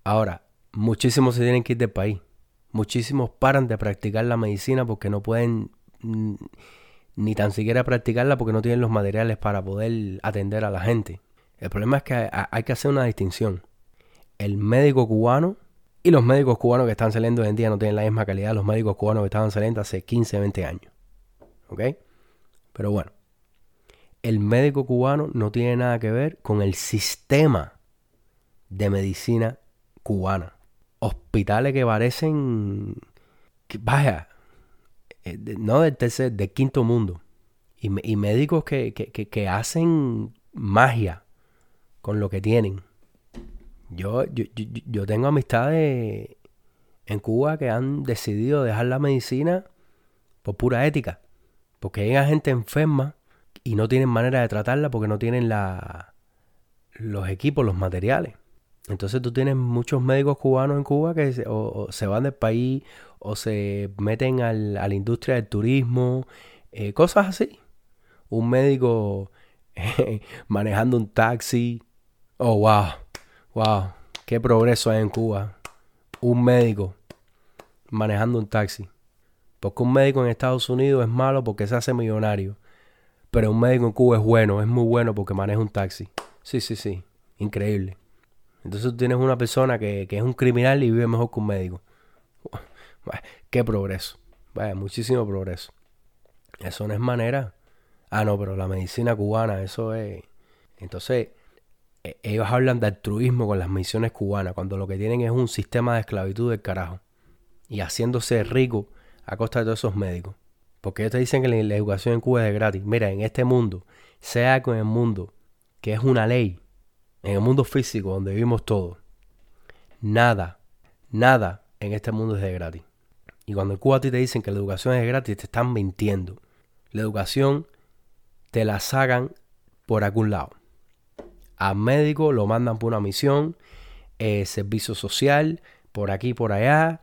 [0.02, 0.42] Ahora,
[0.72, 2.18] muchísimos se tienen que ir del país.
[2.72, 5.70] Muchísimos paran de practicar la medicina porque no pueden
[7.16, 11.20] ni tan siquiera practicarla porque no tienen los materiales para poder atender a la gente.
[11.58, 13.62] El problema es que hay que hacer una distinción.
[14.38, 15.56] El médico cubano
[16.02, 18.54] y los médicos cubanos que están saliendo hoy en día no tienen la misma calidad
[18.54, 20.92] los médicos cubanos que estaban saliendo hace 15, 20 años.
[21.68, 21.80] ¿Ok?
[22.72, 23.12] Pero bueno,
[24.22, 27.74] el médico cubano no tiene nada que ver con el sistema
[28.68, 29.58] de medicina
[30.02, 30.56] cubana.
[30.98, 32.96] Hospitales que parecen,
[33.80, 34.28] vaya,
[35.24, 37.20] eh, no del tercer, del quinto mundo.
[37.78, 41.24] Y, médicos que, que, hacen magia
[42.00, 42.82] con lo que tienen.
[43.90, 46.36] Yo, yo, yo, tengo amistades
[47.06, 49.64] en Cuba que han decidido dejar la medicina
[50.42, 51.20] por pura ética.
[51.80, 53.16] Porque hay gente enferma
[53.64, 56.14] y no tienen manera de tratarla porque no tienen la,
[56.92, 58.34] los equipos, los materiales.
[58.88, 62.82] Entonces tú tienes muchos médicos cubanos en Cuba que se, van del país
[63.18, 66.26] o se meten al, a la industria del turismo,
[66.72, 67.60] eh, cosas así.
[68.28, 69.30] Un médico
[70.48, 71.82] manejando un taxi.
[72.38, 72.86] Oh, wow,
[73.54, 73.92] wow,
[74.26, 75.56] qué progreso hay en Cuba.
[76.20, 76.94] Un médico
[77.90, 78.88] manejando un taxi.
[79.60, 82.56] Porque un médico en Estados Unidos es malo porque se hace millonario.
[83.30, 86.08] Pero un médico en Cuba es bueno, es muy bueno porque maneja un taxi.
[86.42, 87.04] Sí, sí, sí.
[87.38, 87.96] Increíble.
[88.64, 91.82] Entonces tú tienes una persona que, es un criminal y vive mejor que un médico.
[93.50, 94.18] qué progreso.
[94.74, 95.72] Muchísimo progreso.
[96.58, 97.54] Eso no es manera.
[98.10, 100.22] Ah, no, pero la medicina cubana, eso es.
[100.78, 101.28] Entonces,
[102.04, 105.48] e, ellos hablan de altruismo con las misiones cubanas, cuando lo que tienen es un
[105.48, 107.00] sistema de esclavitud del carajo.
[107.68, 108.88] Y haciéndose rico
[109.24, 110.36] a costa de todos esos médicos.
[110.80, 112.84] Porque ellos te dicen que la, educación en Cuba es gratis.
[112.84, 113.86] Mira, en este mundo,
[114.20, 115.32] sea con el mundo,
[115.80, 116.58] que es una ley,
[117.22, 118.98] en el mundo físico donde vivimos todos,
[120.00, 120.58] nada,
[121.10, 122.82] nada en este mundo es de gratis.
[123.46, 125.72] Y cuando en Cuba a ti te dicen que la educación es gratis, te están
[125.72, 126.40] mintiendo.
[126.90, 127.66] La educación
[128.50, 129.32] te la sacan
[129.86, 130.50] por algún lado.
[131.56, 133.56] Al médico lo mandan por una misión,
[134.18, 135.60] eh, servicio social,
[135.92, 137.00] por aquí, por allá,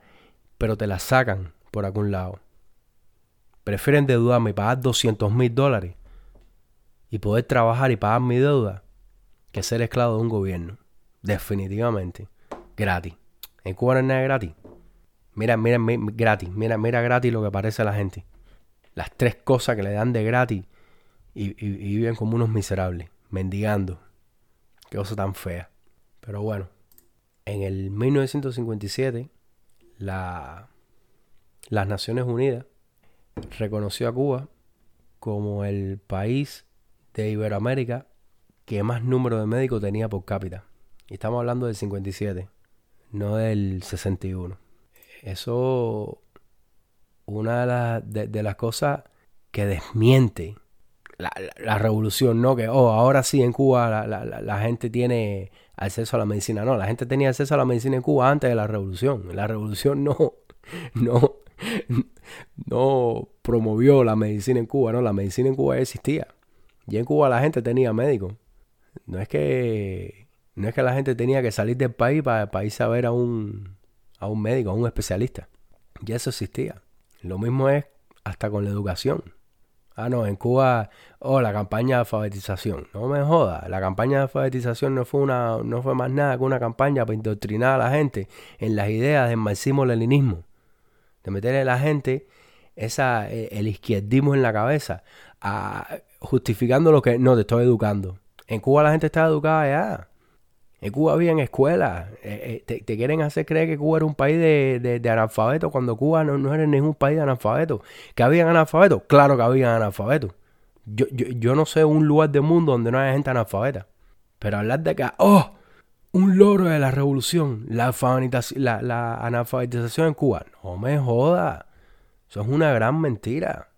[0.57, 2.39] pero te la sacan por algún lado.
[3.63, 5.95] Prefieren deudarme y pagar 200 mil dólares
[7.09, 8.83] y poder trabajar y pagar mi deuda
[9.51, 10.77] que ser esclavo de un gobierno.
[11.21, 12.27] Definitivamente.
[12.77, 13.15] Gratis.
[13.63, 14.51] En Cuba no es nada gratis.
[15.33, 15.77] Mira, mira,
[16.13, 16.49] gratis.
[16.49, 18.25] Mira, mira gratis lo que parece a la gente.
[18.95, 20.65] Las tres cosas que le dan de gratis
[21.33, 23.99] y, viven como unos miserables, mendigando.
[24.89, 25.69] Qué cosa tan fea.
[26.19, 26.69] Pero bueno,
[27.45, 29.29] en el 1957,
[29.97, 30.69] la,
[31.69, 32.65] las Naciones Unidas
[33.57, 34.49] reconoció a Cuba
[35.19, 36.65] como el país
[37.13, 38.07] de Iberoamérica
[38.69, 40.63] que más número de médicos tenía por cápita.
[41.07, 42.49] Y estamos hablando del 57,
[43.11, 44.59] no del 61.
[45.23, 46.21] Eso,
[47.25, 49.05] una de, las cosas
[49.49, 50.55] que desmiente
[51.17, 52.55] la, revolución, ¿no?
[52.55, 56.63] Que, oh, ahora sí en Cuba la, gente tiene acceso a la medicina.
[56.63, 59.35] No, la gente tenía acceso a la medicina en Cuba antes de la revolución.
[59.35, 60.15] La revolución no,
[60.93, 61.37] no,
[62.67, 66.27] no promovió la medicina en Cuba, no, la medicina en Cuba existía.
[66.87, 68.35] Y en Cuba la gente tenía médicos.
[69.05, 72.65] No es que no es que la gente tenía que salir del país para, para
[72.65, 73.77] irse a ver a un,
[74.19, 75.47] a un médico, a un especialista.
[76.01, 76.81] Ya eso existía.
[77.21, 77.85] Lo mismo es
[78.23, 79.23] hasta con la educación.
[79.95, 80.89] Ah, no, en Cuba,
[81.19, 82.87] oh, la campaña de alfabetización.
[82.93, 86.43] No me joda, la campaña de alfabetización no fue, una, no fue más nada que
[86.43, 88.29] una campaña para indoctrinar a la gente
[88.59, 90.45] en las ideas del marxismo-leninismo.
[91.23, 92.27] De meterle a la gente
[92.77, 95.03] esa, eh, el izquierdismo en la cabeza,
[96.19, 98.19] justificando lo que no te estoy educando.
[98.49, 100.07] En Cuba la gente está educada ya.
[100.81, 102.07] En Cuba había en escuelas.
[102.23, 105.95] Eh, eh, te, quieren hacer creer que Cuba era un país de, de, analfabetos cuando
[105.95, 107.81] Cuba no, no, era ningún país de analfabetos.
[108.15, 109.03] ¿Que habían analfabetos?
[109.07, 110.31] Claro que habían analfabetos.
[110.85, 113.85] Yo, no sé un lugar del mundo donde no haya gente analfabeta.
[114.39, 115.51] Pero hablar de que, oh,
[116.11, 117.93] un logro de la revolución, la
[119.21, 120.45] analfabetización en Cuba.
[120.63, 121.67] No me joda.
[122.27, 123.69] Eso es una gran mentira.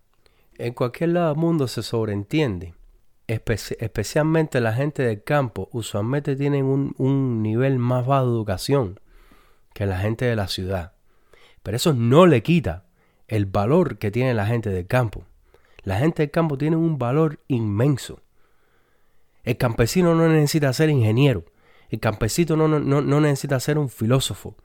[0.57, 2.73] En cualquier lado del mundo se sobreentiende
[3.31, 8.99] especialmente la gente del campo, usualmente tienen un, nivel más bajo de educación
[9.73, 10.93] que la gente de la ciudad.
[11.63, 12.85] Pero eso no le quita
[13.27, 15.25] el valor que tiene la gente del campo.
[15.83, 18.21] La gente del campo tiene un valor inmenso.
[19.43, 21.45] El campesino no necesita ser ingeniero.
[21.89, 24.57] El campesino no, no, no necesita ser un filósofo.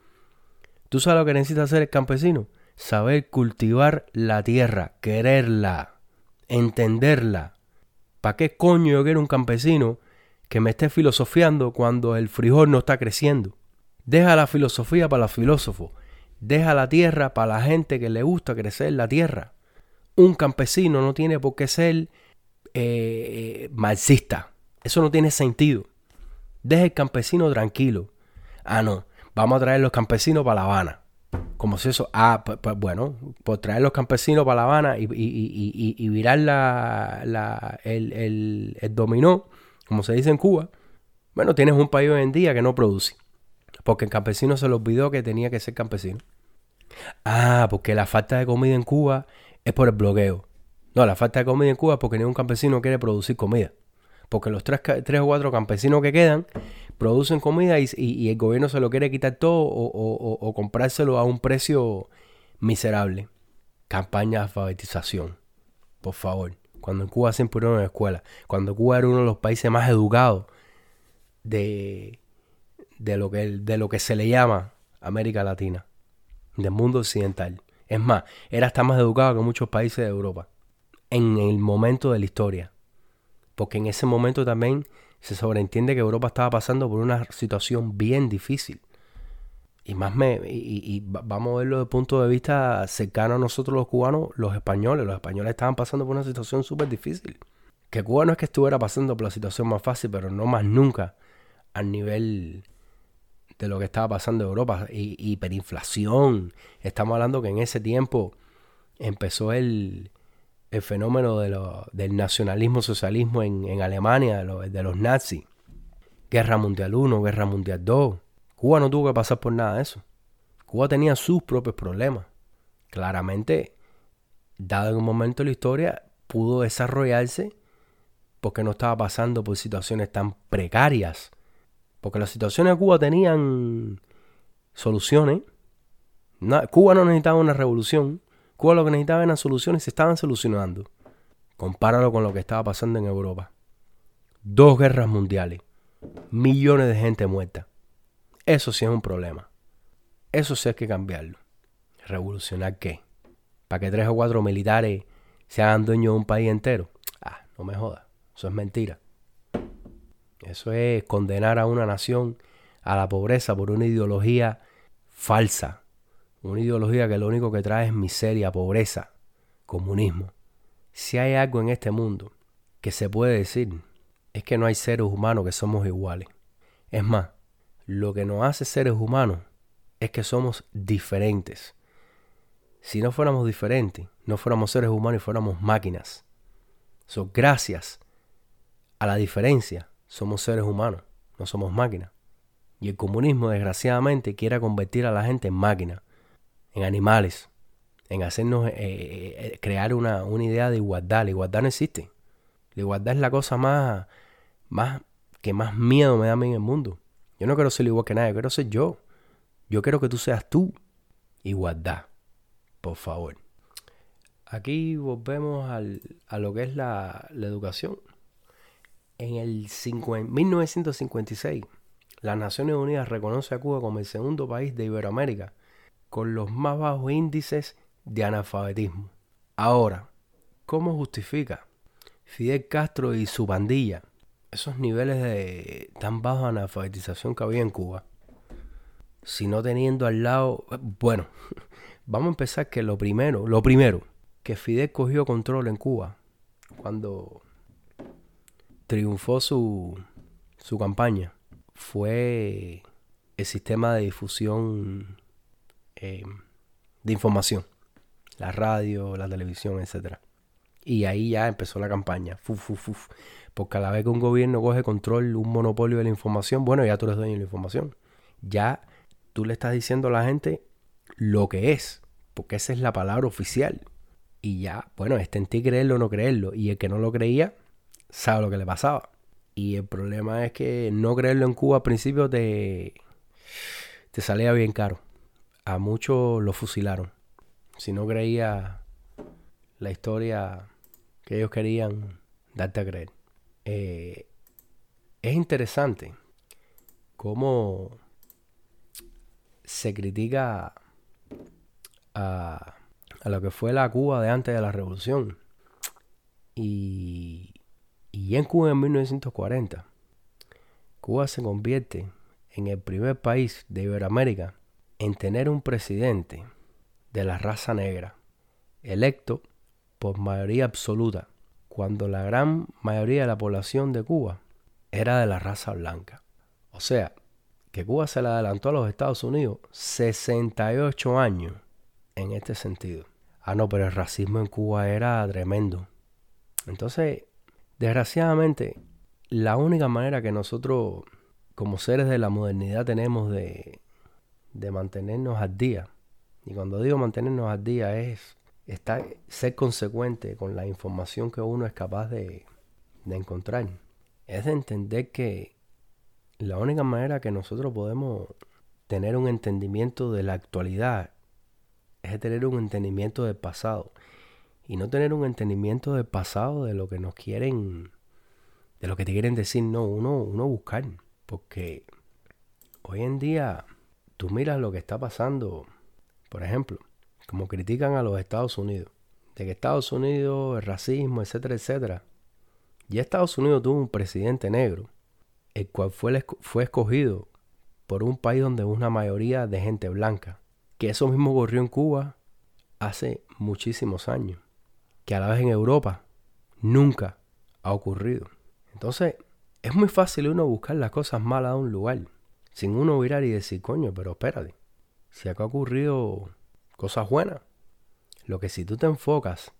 [0.88, 2.48] ¿Tú sabes lo que necesita hacer el campesino?
[2.74, 5.94] Saber cultivar la tierra, quererla,
[6.48, 7.55] entenderla,
[8.26, 10.00] ¿Para qué coño yo quiero un campesino
[10.48, 13.56] que me esté filosofiando cuando el frijol no está creciendo?
[14.04, 15.92] Deja la filosofía para los filósofos.
[16.40, 19.52] Deja la tierra para la gente que le gusta crecer la tierra.
[20.16, 22.08] Un campesino no tiene por qué ser
[22.74, 24.50] eh, marxista.
[24.82, 25.84] Eso no tiene sentido.
[26.64, 28.10] Deja el campesino tranquilo.
[28.64, 29.06] Ah, no.
[29.36, 31.05] Vamos a traer los campesinos para La Habana
[31.56, 33.14] como si eso, ah, pues, bueno,
[33.44, 38.76] por traer los campesinos para La Habana y, y, y, virar la, la, el, el,
[38.80, 39.46] el, dominó,
[39.86, 40.70] como se dice en Cuba,
[41.34, 43.16] bueno, tienes un país hoy en día que no produce.
[43.84, 46.18] Porque el campesino se le olvidó que tenía que ser campesino.
[47.24, 49.26] Ah, porque la falta de comida en Cuba
[49.64, 50.46] es por el bloqueo.
[50.94, 53.72] No, la falta de comida en Cuba es porque ningún campesino quiere producir comida.
[54.28, 56.46] Porque los tres, tres o cuatro campesinos que quedan
[56.98, 62.08] producen comida y, el gobierno se lo quiere quitar todo o, comprárselo a un precio
[62.60, 63.28] miserable.
[63.88, 65.36] Campaña de alfabetización.
[66.00, 66.56] Por favor.
[66.80, 68.22] Cuando en Cuba siempre era una escuela.
[68.46, 70.46] Cuando Cuba era uno de los países más educados
[71.42, 72.20] de,
[72.98, 75.86] de, lo, que, de lo que se le llama América Latina.
[76.56, 77.60] Del mundo occidental.
[77.88, 80.48] Es más, era hasta más educado que muchos países de Europa.
[81.10, 82.72] En el momento de la historia.
[83.54, 84.86] Porque en ese momento también
[85.26, 88.80] se sobreentiende que Europa estaba pasando por una situación bien difícil.
[89.84, 93.74] Y más me, y, vamos a verlo desde el punto de vista cercano a nosotros
[93.74, 95.04] los cubanos, los españoles.
[95.04, 97.38] Los españoles estaban pasando por una situación súper difícil.
[97.90, 100.64] Que Cuba no es que estuviera pasando por la situación más fácil, pero no más
[100.64, 101.16] nunca
[101.74, 102.64] al nivel
[103.58, 104.86] de lo que estaba pasando en Europa.
[104.90, 106.52] Y, hiperinflación.
[106.82, 108.32] Estamos hablando que en ese tiempo
[109.00, 110.12] empezó el,
[110.70, 115.44] el fenómeno del nacionalismo socialismo en, Alemania, de, de, los nazis.
[116.30, 118.18] Guerra Mundial I, Guerra Mundial II.
[118.56, 120.02] Cuba no tuvo que pasar por nada de eso.
[120.64, 122.26] Cuba tenía sus propios problemas.
[122.90, 123.76] Claramente,
[124.58, 127.54] dado en un momento de la historia, pudo desarrollarse
[128.40, 131.30] porque no estaba pasando por situaciones tan precarias.
[132.00, 134.00] Porque las situaciones de Cuba tenían
[134.74, 135.42] soluciones.
[136.70, 138.20] Cuba no necesitaba una revolución.
[138.56, 140.90] Cuba lo que necesitaba eran soluciones se estaban solucionando.
[141.56, 143.52] Compáralo con lo que estaba pasando en Europa.
[144.42, 145.60] Dos guerras mundiales.
[146.30, 147.66] Millones de gente muerta.
[148.46, 149.50] Eso sí es un problema.
[150.32, 151.38] Eso sí hay que cambiarlo.
[152.06, 153.00] ¿Revolucionar qué?
[153.68, 155.04] ¿Para que tres o cuatro militares
[155.48, 156.90] se hagan dueños de un país entero?
[157.20, 158.04] Ah, no me jodas.
[158.36, 159.00] Eso es mentira.
[160.40, 162.38] Eso es condenar a una nación
[162.82, 164.60] a la pobreza por una ideología
[165.08, 165.82] falsa.
[166.46, 169.10] Una ideología que lo único que trae es miseria, pobreza,
[169.66, 170.32] comunismo.
[170.92, 172.30] Si hay algo en este mundo
[172.80, 173.82] que se puede decir,
[174.32, 176.28] es que no hay seres humanos que somos iguales.
[176.92, 177.30] Es más,
[177.84, 179.40] lo que nos hace seres humanos
[179.98, 181.74] es que somos diferentes.
[182.80, 186.24] Si no fuéramos diferentes, no fuéramos seres humanos y fuéramos máquinas.
[187.06, 187.98] So, gracias
[189.00, 191.02] a la diferencia, somos seres humanos,
[191.40, 192.12] no somos máquinas.
[192.78, 196.02] Y el comunismo, desgraciadamente, quiere convertir a la gente en máquinas,
[196.76, 197.48] en animales,
[198.10, 201.24] en hacernos eh, eh, eh, crear una, una, idea de igualdad.
[201.24, 202.10] La igualdad no existe.
[202.74, 204.06] La igualdad es la cosa más,
[204.68, 205.00] más
[205.40, 206.98] que más miedo me da a mí en el mundo.
[207.40, 208.98] Yo no quiero ser igual que nadie, quiero ser yo.
[209.70, 210.74] Yo quiero que tú seas tú.
[211.44, 212.06] Igualdad,
[212.82, 213.38] por favor.
[214.44, 217.98] Aquí volvemos al, a lo que es la, la educación.
[219.16, 219.66] En el
[220.28, 221.64] 1956,
[222.20, 225.54] las Naciones Unidas reconoce a Cuba como el segundo país de Iberoamérica
[226.16, 229.10] con los más bajos índices de analfabetismo.
[229.54, 230.08] Ahora,
[230.64, 231.66] ¿cómo justifica
[232.24, 234.02] Fidel Castro y su pandilla
[234.50, 238.04] esos niveles de tan baja analfabetización que había en Cuba?
[239.24, 240.64] Si no teniendo al lado,
[240.98, 241.26] bueno,
[242.06, 244.00] vamos a empezar que lo primero, lo primero,
[244.42, 246.16] que Fidel cogió control en Cuba
[246.78, 247.42] cuando
[248.86, 250.02] triunfó su,
[250.56, 251.34] su campaña
[251.74, 252.82] fue
[253.36, 255.18] el sistema de difusión
[255.96, 256.22] eh,
[257.02, 257.64] de información,
[258.38, 260.18] la radio, la televisión, etc.
[260.84, 262.38] Y ahí ya empezó la campaña,
[263.54, 266.84] porque a la vez que un gobierno coge control, un monopolio de la información, bueno,
[266.84, 267.96] ya tú eres dueño de la información.
[268.42, 268.82] Ya
[269.32, 270.62] tú le estás diciendo a la gente
[271.16, 272.02] lo que es,
[272.34, 273.80] porque esa es la palabra oficial.
[274.42, 276.54] Y ya, bueno, está en ti creerlo o no creerlo.
[276.54, 277.54] Y el que no lo creía,
[278.10, 279.10] sabe lo que le pasaba.
[279.54, 282.92] Y el problema es que no creerlo en Cuba al principio te
[284.18, 285.00] salía bien caro.
[285.66, 287.12] A muchos lo fusilaron.
[287.76, 288.80] Si no creía
[289.78, 290.68] la historia
[291.26, 292.18] que ellos querían
[292.54, 293.10] darte a creer.
[293.66, 294.26] Eh,
[295.20, 296.14] es interesante
[297.18, 297.98] cómo
[299.64, 300.72] se critica
[302.14, 302.74] a,
[303.20, 305.36] a lo que fue la Cuba de antes de la revolución.
[306.54, 307.56] Y
[308.16, 309.84] y en Cuba en 1940,
[311.02, 312.10] Cuba se convierte
[312.50, 314.54] en el primer país de Iberoamérica
[314.98, 316.44] en tener un presidente
[317.12, 318.16] de la raza negra,
[318.82, 319.42] electo
[319.98, 321.28] por mayoría absoluta,
[321.68, 324.40] cuando la gran mayoría de la población de Cuba
[324.90, 326.22] era de la raza blanca.
[326.70, 327.12] O sea,
[327.70, 331.54] que Cuba se le adelantó a los Estados Unidos 68 años
[332.14, 333.04] en este sentido.
[333.40, 335.86] Ah, no, pero el racismo en Cuba era tremendo.
[336.66, 337.24] Entonces,
[337.78, 338.80] Desgraciadamente,
[339.28, 341.04] la única manera que nosotros,
[341.54, 343.80] como seres de la modernidad, tenemos de,
[344.58, 345.88] de mantenernos al día,
[346.44, 348.36] y cuando digo mantenernos al día es
[348.66, 352.44] estar, ser consecuente con la información que uno es capaz de,
[353.04, 353.68] de encontrar,
[354.26, 355.56] es de entender que
[356.38, 358.28] la única manera que nosotros podemos
[358.86, 361.10] tener un entendimiento de la actualidad
[362.02, 363.92] es tener un entendimiento del pasado.
[364.68, 367.92] Y no tener un entendimiento del pasado de lo que nos quieren,
[368.80, 370.84] de lo que te quieren decir, no, uno, uno buscar,
[371.24, 371.84] porque
[372.82, 373.64] hoy en día
[374.16, 375.66] tú miras lo que está pasando,
[376.28, 376.78] por ejemplo,
[377.26, 378.90] como critican a los Estados Unidos,
[379.34, 382.02] de que Estados Unidos, el racismo, etcétera, etcétera.
[382.88, 384.88] Y Estados Unidos tuvo un presidente negro,
[385.54, 387.28] el cual fue, fue escogido
[387.86, 390.40] por un país donde una mayoría de gente blanca,
[390.78, 392.16] que eso mismo ocurrió en Cuba
[392.78, 394.38] hace muchísimos años
[395.06, 396.02] que a la vez en Europa
[396.60, 397.18] nunca
[397.62, 398.26] ha ocurrido.
[398.72, 399.14] Entonces,
[399.62, 402.00] es muy fácil uno buscar las cosas malas de un lugar,
[402.56, 404.54] sin uno mirar y decir, coño, pero espérate,
[405.10, 406.30] si acá ha ocurrido
[406.78, 407.42] cosas buenas,
[408.24, 409.52] lo que si tú te enfocas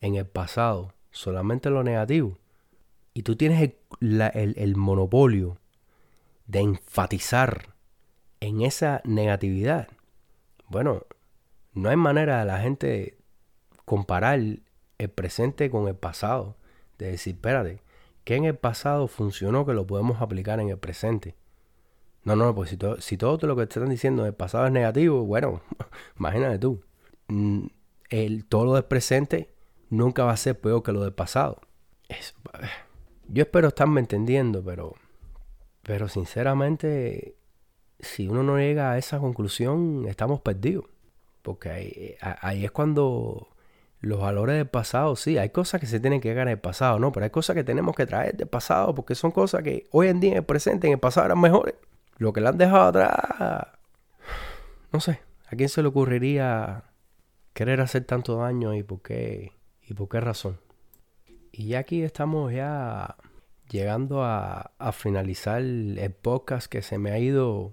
[0.00, 2.38] en el pasado solamente lo negativo
[3.14, 5.58] y tú tienes el, monopolio
[6.46, 7.74] de enfatizar
[8.38, 9.88] en esa negatividad,
[10.68, 11.02] bueno,
[11.74, 13.18] no hay manera de la gente
[13.84, 16.56] comparar el presente con el pasado.
[16.96, 17.82] De decir, espérate,
[18.22, 21.34] ¿qué en el pasado funcionó que lo podemos aplicar en el presente?
[22.24, 24.72] No, no, pues si todo, si todo lo que te están diciendo del pasado es
[24.72, 25.62] negativo, bueno,
[26.18, 26.82] imagínate tú.
[27.28, 27.66] Mm,
[28.10, 29.54] el, todo lo del presente
[29.88, 31.60] nunca va a ser peor que lo del pasado.
[33.28, 34.94] yo espero estarme entendiendo, pero,
[35.82, 37.36] pero sinceramente,
[38.00, 40.86] si uno no llega a esa conclusión, estamos perdidos.
[41.42, 43.48] Porque ahí, ahí es cuando
[44.00, 46.98] los valores del pasado, sí, hay cosas que se tienen que llegar en el pasado,
[46.98, 47.12] ¿no?
[47.12, 50.20] Pero hay cosas que tenemos que traer del pasado porque son cosas que hoy en
[50.20, 51.74] día en el presente, en el pasado eran mejores.
[52.20, 53.68] Lo que le han dejado atrás,
[54.92, 56.84] no sé, ¿a quién se le ocurriría
[57.54, 59.54] querer hacer tanto daño y por qué,
[59.88, 60.60] y por qué razón?
[61.50, 63.16] Y ya aquí estamos ya
[63.70, 67.72] llegando a, finalizar el podcast que se me ha ido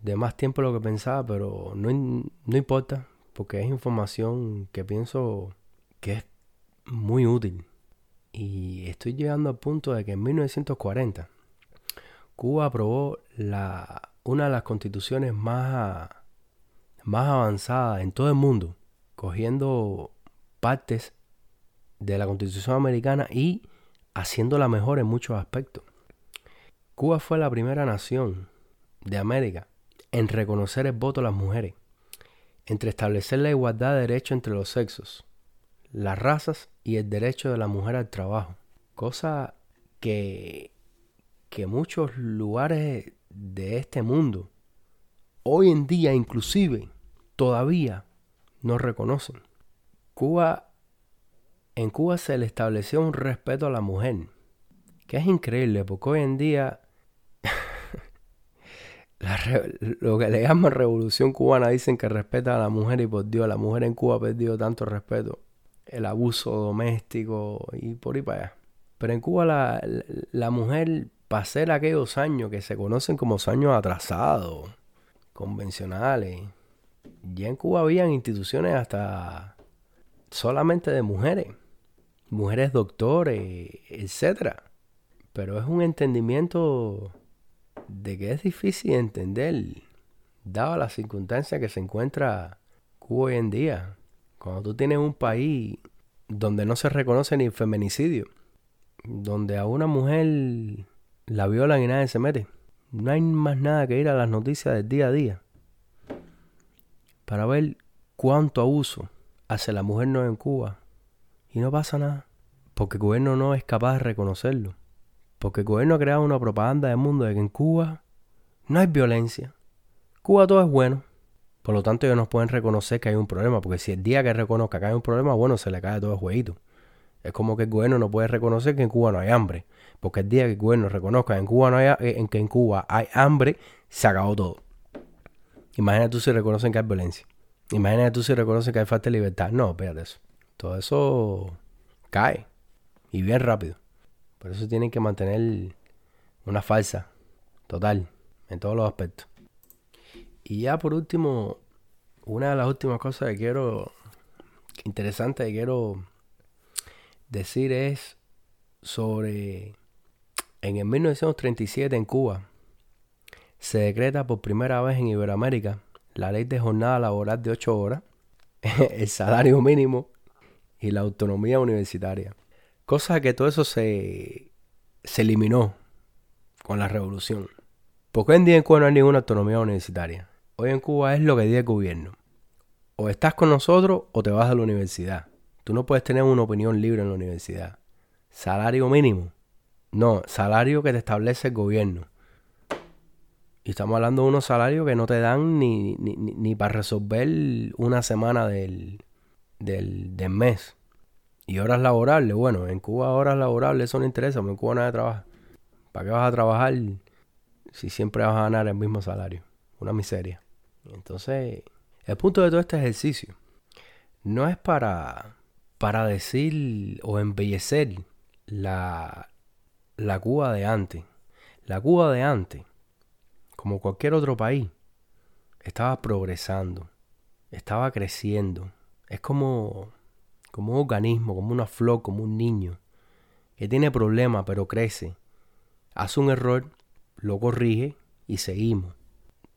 [0.00, 4.86] de más tiempo de lo que pensaba, pero no, no importa, porque es información que
[4.86, 5.50] pienso
[6.00, 6.24] que es
[6.86, 7.66] muy útil.
[8.32, 11.28] Y estoy llegando al punto de que en 1940
[12.42, 16.08] Cuba aprobó la, una de las constituciones más,
[17.04, 18.74] más avanzadas en todo el mundo,
[19.14, 20.10] cogiendo
[20.58, 21.12] partes
[22.00, 23.62] de la constitución americana y
[24.12, 25.84] haciéndola mejor en muchos aspectos.
[26.96, 28.48] Cuba fue la primera nación
[29.04, 29.68] de América
[30.10, 31.74] en reconocer el voto de las mujeres,
[32.66, 35.24] entre establecer la igualdad de derechos entre los sexos,
[35.92, 38.56] las razas y el derecho de la mujer al trabajo,
[38.96, 39.54] cosa
[40.00, 40.71] que,
[41.52, 44.48] que muchos lugares de este mundo,
[45.42, 46.88] hoy en día inclusive,
[47.36, 48.06] todavía
[48.62, 49.42] no reconocen.
[50.14, 50.70] Cuba,
[51.74, 54.28] en Cuba se le estableció un respeto a la mujer,
[55.06, 56.80] que es increíble, porque hoy en día
[60.00, 63.46] lo que le llaman revolución cubana dicen que respeta a la mujer y por Dios,
[63.46, 65.40] la mujer en Cuba ha perdido tanto respeto.
[65.84, 68.56] El abuso doméstico y por ahí para allá.
[68.96, 69.86] Pero en Cuba la,
[70.30, 71.08] la, mujer,
[71.44, 74.70] ser aquellos años que se conocen como años atrasados,
[75.32, 76.42] convencionales,
[77.22, 79.56] ya en Cuba habían instituciones hasta
[80.30, 81.48] solamente de mujeres,
[82.28, 84.64] mujeres doctores, etcétera.
[85.32, 87.12] Pero es un entendimiento
[87.88, 89.82] de que es difícil entender,
[90.44, 92.58] dado las circunstancias que se encuentra
[92.98, 93.96] Cuba hoy en día.
[94.38, 95.78] Cuando tú tienes un país
[96.28, 98.26] donde no se reconoce ni el feminicidio,
[99.04, 100.86] donde a una mujer
[101.26, 102.46] la violan y nadie se mete.
[102.90, 105.42] No hay más nada que ir a las noticias del día a día
[107.24, 107.78] para ver
[108.16, 109.08] cuánto abuso
[109.48, 110.80] hace la mujer no en Cuba
[111.50, 112.26] y no pasa nada
[112.74, 114.74] porque el gobierno no es capaz de reconocerlo.
[115.38, 118.02] Porque el gobierno ha creado una propaganda del mundo de que en Cuba
[118.68, 119.54] no hay violencia.
[120.22, 121.02] Cuba todo es bueno.
[121.62, 123.60] Por lo tanto, ellos nos pueden reconocer que hay un problema.
[123.60, 126.12] Porque si el día que reconozca que hay un problema, bueno, se le cae todo
[126.12, 126.56] el jueguito.
[127.22, 129.64] Es como que el gobierno no puede reconocer que en Cuba no hay hambre.
[130.02, 132.48] Porque el día que el gobierno reconozca en Cuba no hay, eh, en que en
[132.48, 133.56] Cuba hay hambre,
[133.88, 134.56] se acabó todo.
[135.76, 137.24] Imagínate tú si reconocen que hay violencia.
[137.70, 139.52] Imagínate tú si reconocen que hay falta de libertad.
[139.52, 140.18] No, espérate eso.
[140.56, 141.56] Todo eso
[142.10, 142.48] cae.
[143.12, 143.76] Y bien rápido.
[144.40, 145.76] Por eso tienen que mantener
[146.46, 147.06] una falsa
[147.68, 148.08] total
[148.48, 149.28] en todos los aspectos.
[150.42, 151.58] Y ya por último,
[152.24, 153.92] una de las últimas cosas que quiero,
[154.82, 156.04] interesante que quiero
[157.28, 158.16] decir es
[158.82, 159.76] sobre,
[160.62, 162.48] en el 1937 en Cuba,
[163.58, 165.80] se decreta por primera vez en Iberoamérica
[166.14, 168.02] la ley de jornada laboral de 8 horas,
[168.62, 170.08] el salario mínimo
[170.78, 172.34] y la autonomía universitaria.
[172.86, 174.52] Cosa que todo eso se,
[175.02, 175.74] se eliminó
[176.62, 177.48] con la revolución.
[178.12, 180.28] Porque hoy en día en Cuba no hay ninguna autonomía universitaria.
[180.56, 182.12] Hoy en Cuba es lo que dice el gobierno.
[182.96, 185.26] O estás con nosotros o te vas a la universidad.
[185.64, 187.78] Tú no puedes tener una opinión libre en la universidad.
[188.30, 189.32] Salario mínimo.
[189.92, 192.06] No, salario que te establece el gobierno.
[193.62, 197.28] Y estamos hablando de unos salarios que no te dan ni, ni, ni para resolver
[197.76, 199.04] una semana del,
[199.58, 200.76] del, del mes.
[201.46, 205.26] Y horas laborables, bueno, en Cuba horas laborables eso no interesa, en Cuba nadie trabaja.
[205.92, 206.74] ¿Para qué vas a trabajar
[207.70, 209.44] si siempre vas a ganar el mismo salario?
[209.78, 210.40] Una miseria.
[210.86, 211.62] Entonces,
[212.06, 213.34] el punto de todo este ejercicio
[214.24, 215.36] no es para,
[215.76, 218.00] para decir o embellecer
[218.46, 219.28] la,
[219.96, 221.04] la Cuba de antes.
[221.64, 222.62] La Cuba de antes,
[223.56, 224.70] como cualquier otro país,
[225.60, 226.88] estaba progresando,
[227.50, 228.72] estaba creciendo.
[229.08, 229.92] Es como
[230.52, 232.78] como un organismo, como una flor, como un niño,
[233.56, 235.16] que tiene problemas pero crece.
[235.94, 236.70] Hace un error,
[237.16, 238.94] lo corrige y seguimos.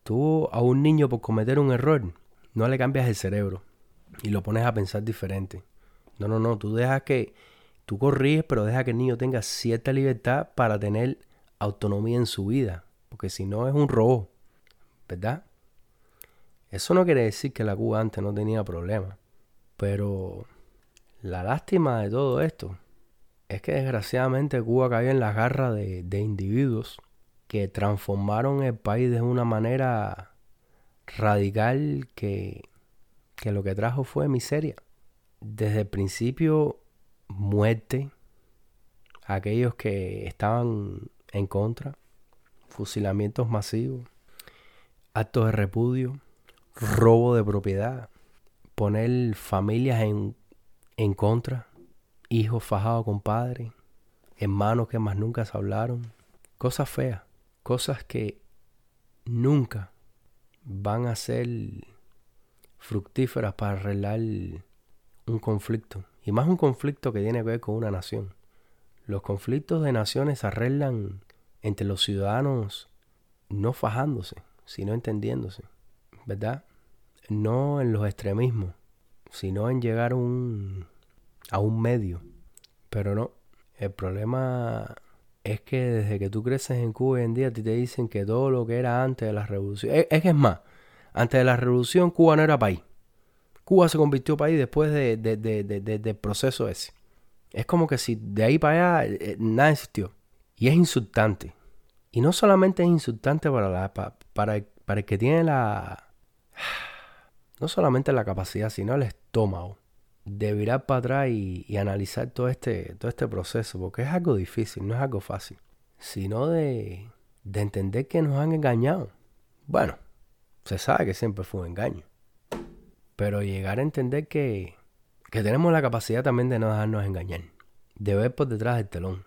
[0.03, 2.13] Tú a un niño por cometer un error,
[2.53, 3.61] no le cambias el cerebro
[4.23, 5.63] y lo pones a pensar diferente.
[6.17, 7.33] No, no, no, tú dejas que,
[7.85, 11.19] tú corriges, pero deja que el niño tenga cierta libertad para tener
[11.59, 14.29] autonomía en su vida, porque si no es un robo,
[15.07, 15.45] ¿verdad?
[16.69, 19.17] Eso no quiere decir que la Cuba antes no tenía problemas,
[19.77, 20.45] pero
[21.21, 22.77] la lástima de todo esto
[23.47, 26.99] es que desgraciadamente Cuba cayó en las garras de, de individuos
[27.47, 30.35] que transformaron el país de una manera
[31.05, 32.63] radical que,
[33.35, 34.75] que lo que trajo fue miseria.
[35.39, 36.79] Desde el principio,
[37.27, 38.11] muerte.
[39.25, 41.97] Aquellos que estaban en contra.
[42.67, 44.07] Fusilamientos masivos.
[45.13, 46.19] Actos de repudio.
[46.75, 48.09] Robo de propiedad.
[48.75, 50.35] Poner familias en,
[50.97, 51.67] en contra.
[52.29, 53.71] Hijos fajados con padres.
[54.37, 56.11] Hermanos que más nunca se hablaron.
[56.57, 57.21] Cosas feas.
[57.63, 58.41] Cosas que
[59.25, 59.91] nunca
[60.63, 61.47] van a ser
[62.79, 66.03] fructíferas para arreglar un conflicto.
[66.25, 68.33] Y más un conflicto que tiene que ver con una nación.
[69.05, 71.21] Los conflictos de naciones se arreglan
[71.61, 72.89] entre los ciudadanos
[73.49, 75.63] no fajándose, sino entendiéndose.
[76.25, 76.65] ¿Verdad?
[77.29, 78.73] No en los extremismos,
[79.29, 80.87] sino en llegar a un,
[81.51, 82.21] a un medio.
[82.89, 83.31] Pero no,
[83.77, 84.95] el problema
[85.43, 88.49] es que desde que tú creces en Cuba hoy en día, te dicen que todo
[88.49, 89.93] lo que era antes de la revolución.
[89.93, 90.61] Es, que es más,
[91.13, 92.81] antes de la revolución Cuba no era país.
[93.65, 96.93] Cuba se convirtió en país después de, del proceso ese.
[97.51, 100.13] Es como que si de ahí para allá eh, eh, nada existió.
[100.55, 101.53] Y es insultante.
[102.11, 106.03] Y no solamente es insultante para, la, para, para el que tiene la...
[107.59, 109.77] No solamente la capacidad, sino el estómago
[110.25, 114.85] de virar para atrás y, analizar todo este, todo este proceso, porque es algo difícil,
[114.85, 115.57] no es algo fácil,
[115.97, 117.09] sino de,
[117.43, 119.11] de entender que nos han engañado.
[119.67, 119.97] Bueno,
[120.65, 122.03] se sabe que siempre fue un engaño,
[123.15, 124.75] pero llegar a entender que,
[125.31, 127.41] que tenemos la capacidad también de no dejarnos engañar,
[127.95, 129.25] de ver por detrás del telón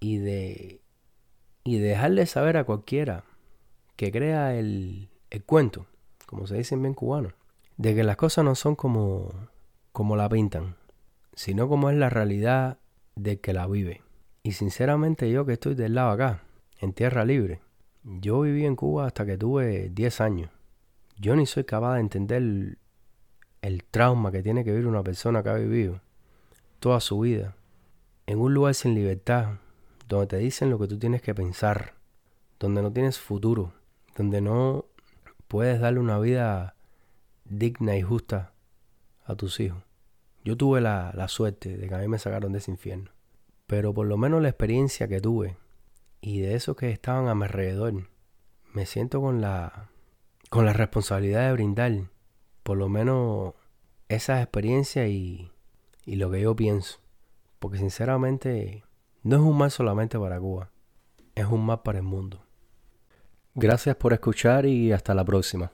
[0.00, 0.80] y de,
[1.64, 3.24] y dejarle saber a cualquiera
[3.96, 5.86] que crea el, el cuento,
[6.26, 7.32] como se dice en bien cubano,
[7.76, 9.32] de que las cosas no son como
[9.96, 10.76] como la pintan,
[11.34, 12.76] sino como es la realidad
[13.14, 14.02] de que la vive.
[14.42, 16.42] Y sinceramente yo que estoy del lado acá,
[16.82, 17.62] en tierra libre,
[18.04, 20.50] yo viví en Cuba hasta que tuve 10 años.
[21.16, 22.76] Yo ni soy capaz de entender
[23.62, 26.00] el, trauma que tiene que vivir una persona que ha vivido
[26.80, 27.56] toda su vida
[28.26, 29.58] en un lugar sin libertad,
[30.08, 31.94] donde te dicen lo que tú tienes que pensar,
[32.58, 33.72] donde no tienes futuro,
[34.16, 34.86] donde no
[35.48, 36.74] puedes darle una vida
[37.44, 38.52] digna y justa
[39.24, 39.82] a tus hijos.
[40.44, 43.10] Yo tuve la, la suerte de que a mí me sacaron de ese infierno.
[43.66, 45.56] Pero por lo menos la experiencia que tuve
[46.20, 48.08] y de esos que estaban a mi alrededor,
[48.72, 49.90] me siento con la,
[50.50, 51.92] con la responsabilidad de brindar
[52.66, 53.54] por lo menos
[54.08, 55.52] esa experiencia y,
[56.04, 56.98] y lo que yo pienso.
[57.60, 58.82] Porque sinceramente
[59.22, 60.72] no es un mal solamente para Cuba,
[61.36, 62.44] es un mal para el mundo.
[63.54, 65.70] Gracias por escuchar y hasta la próxima.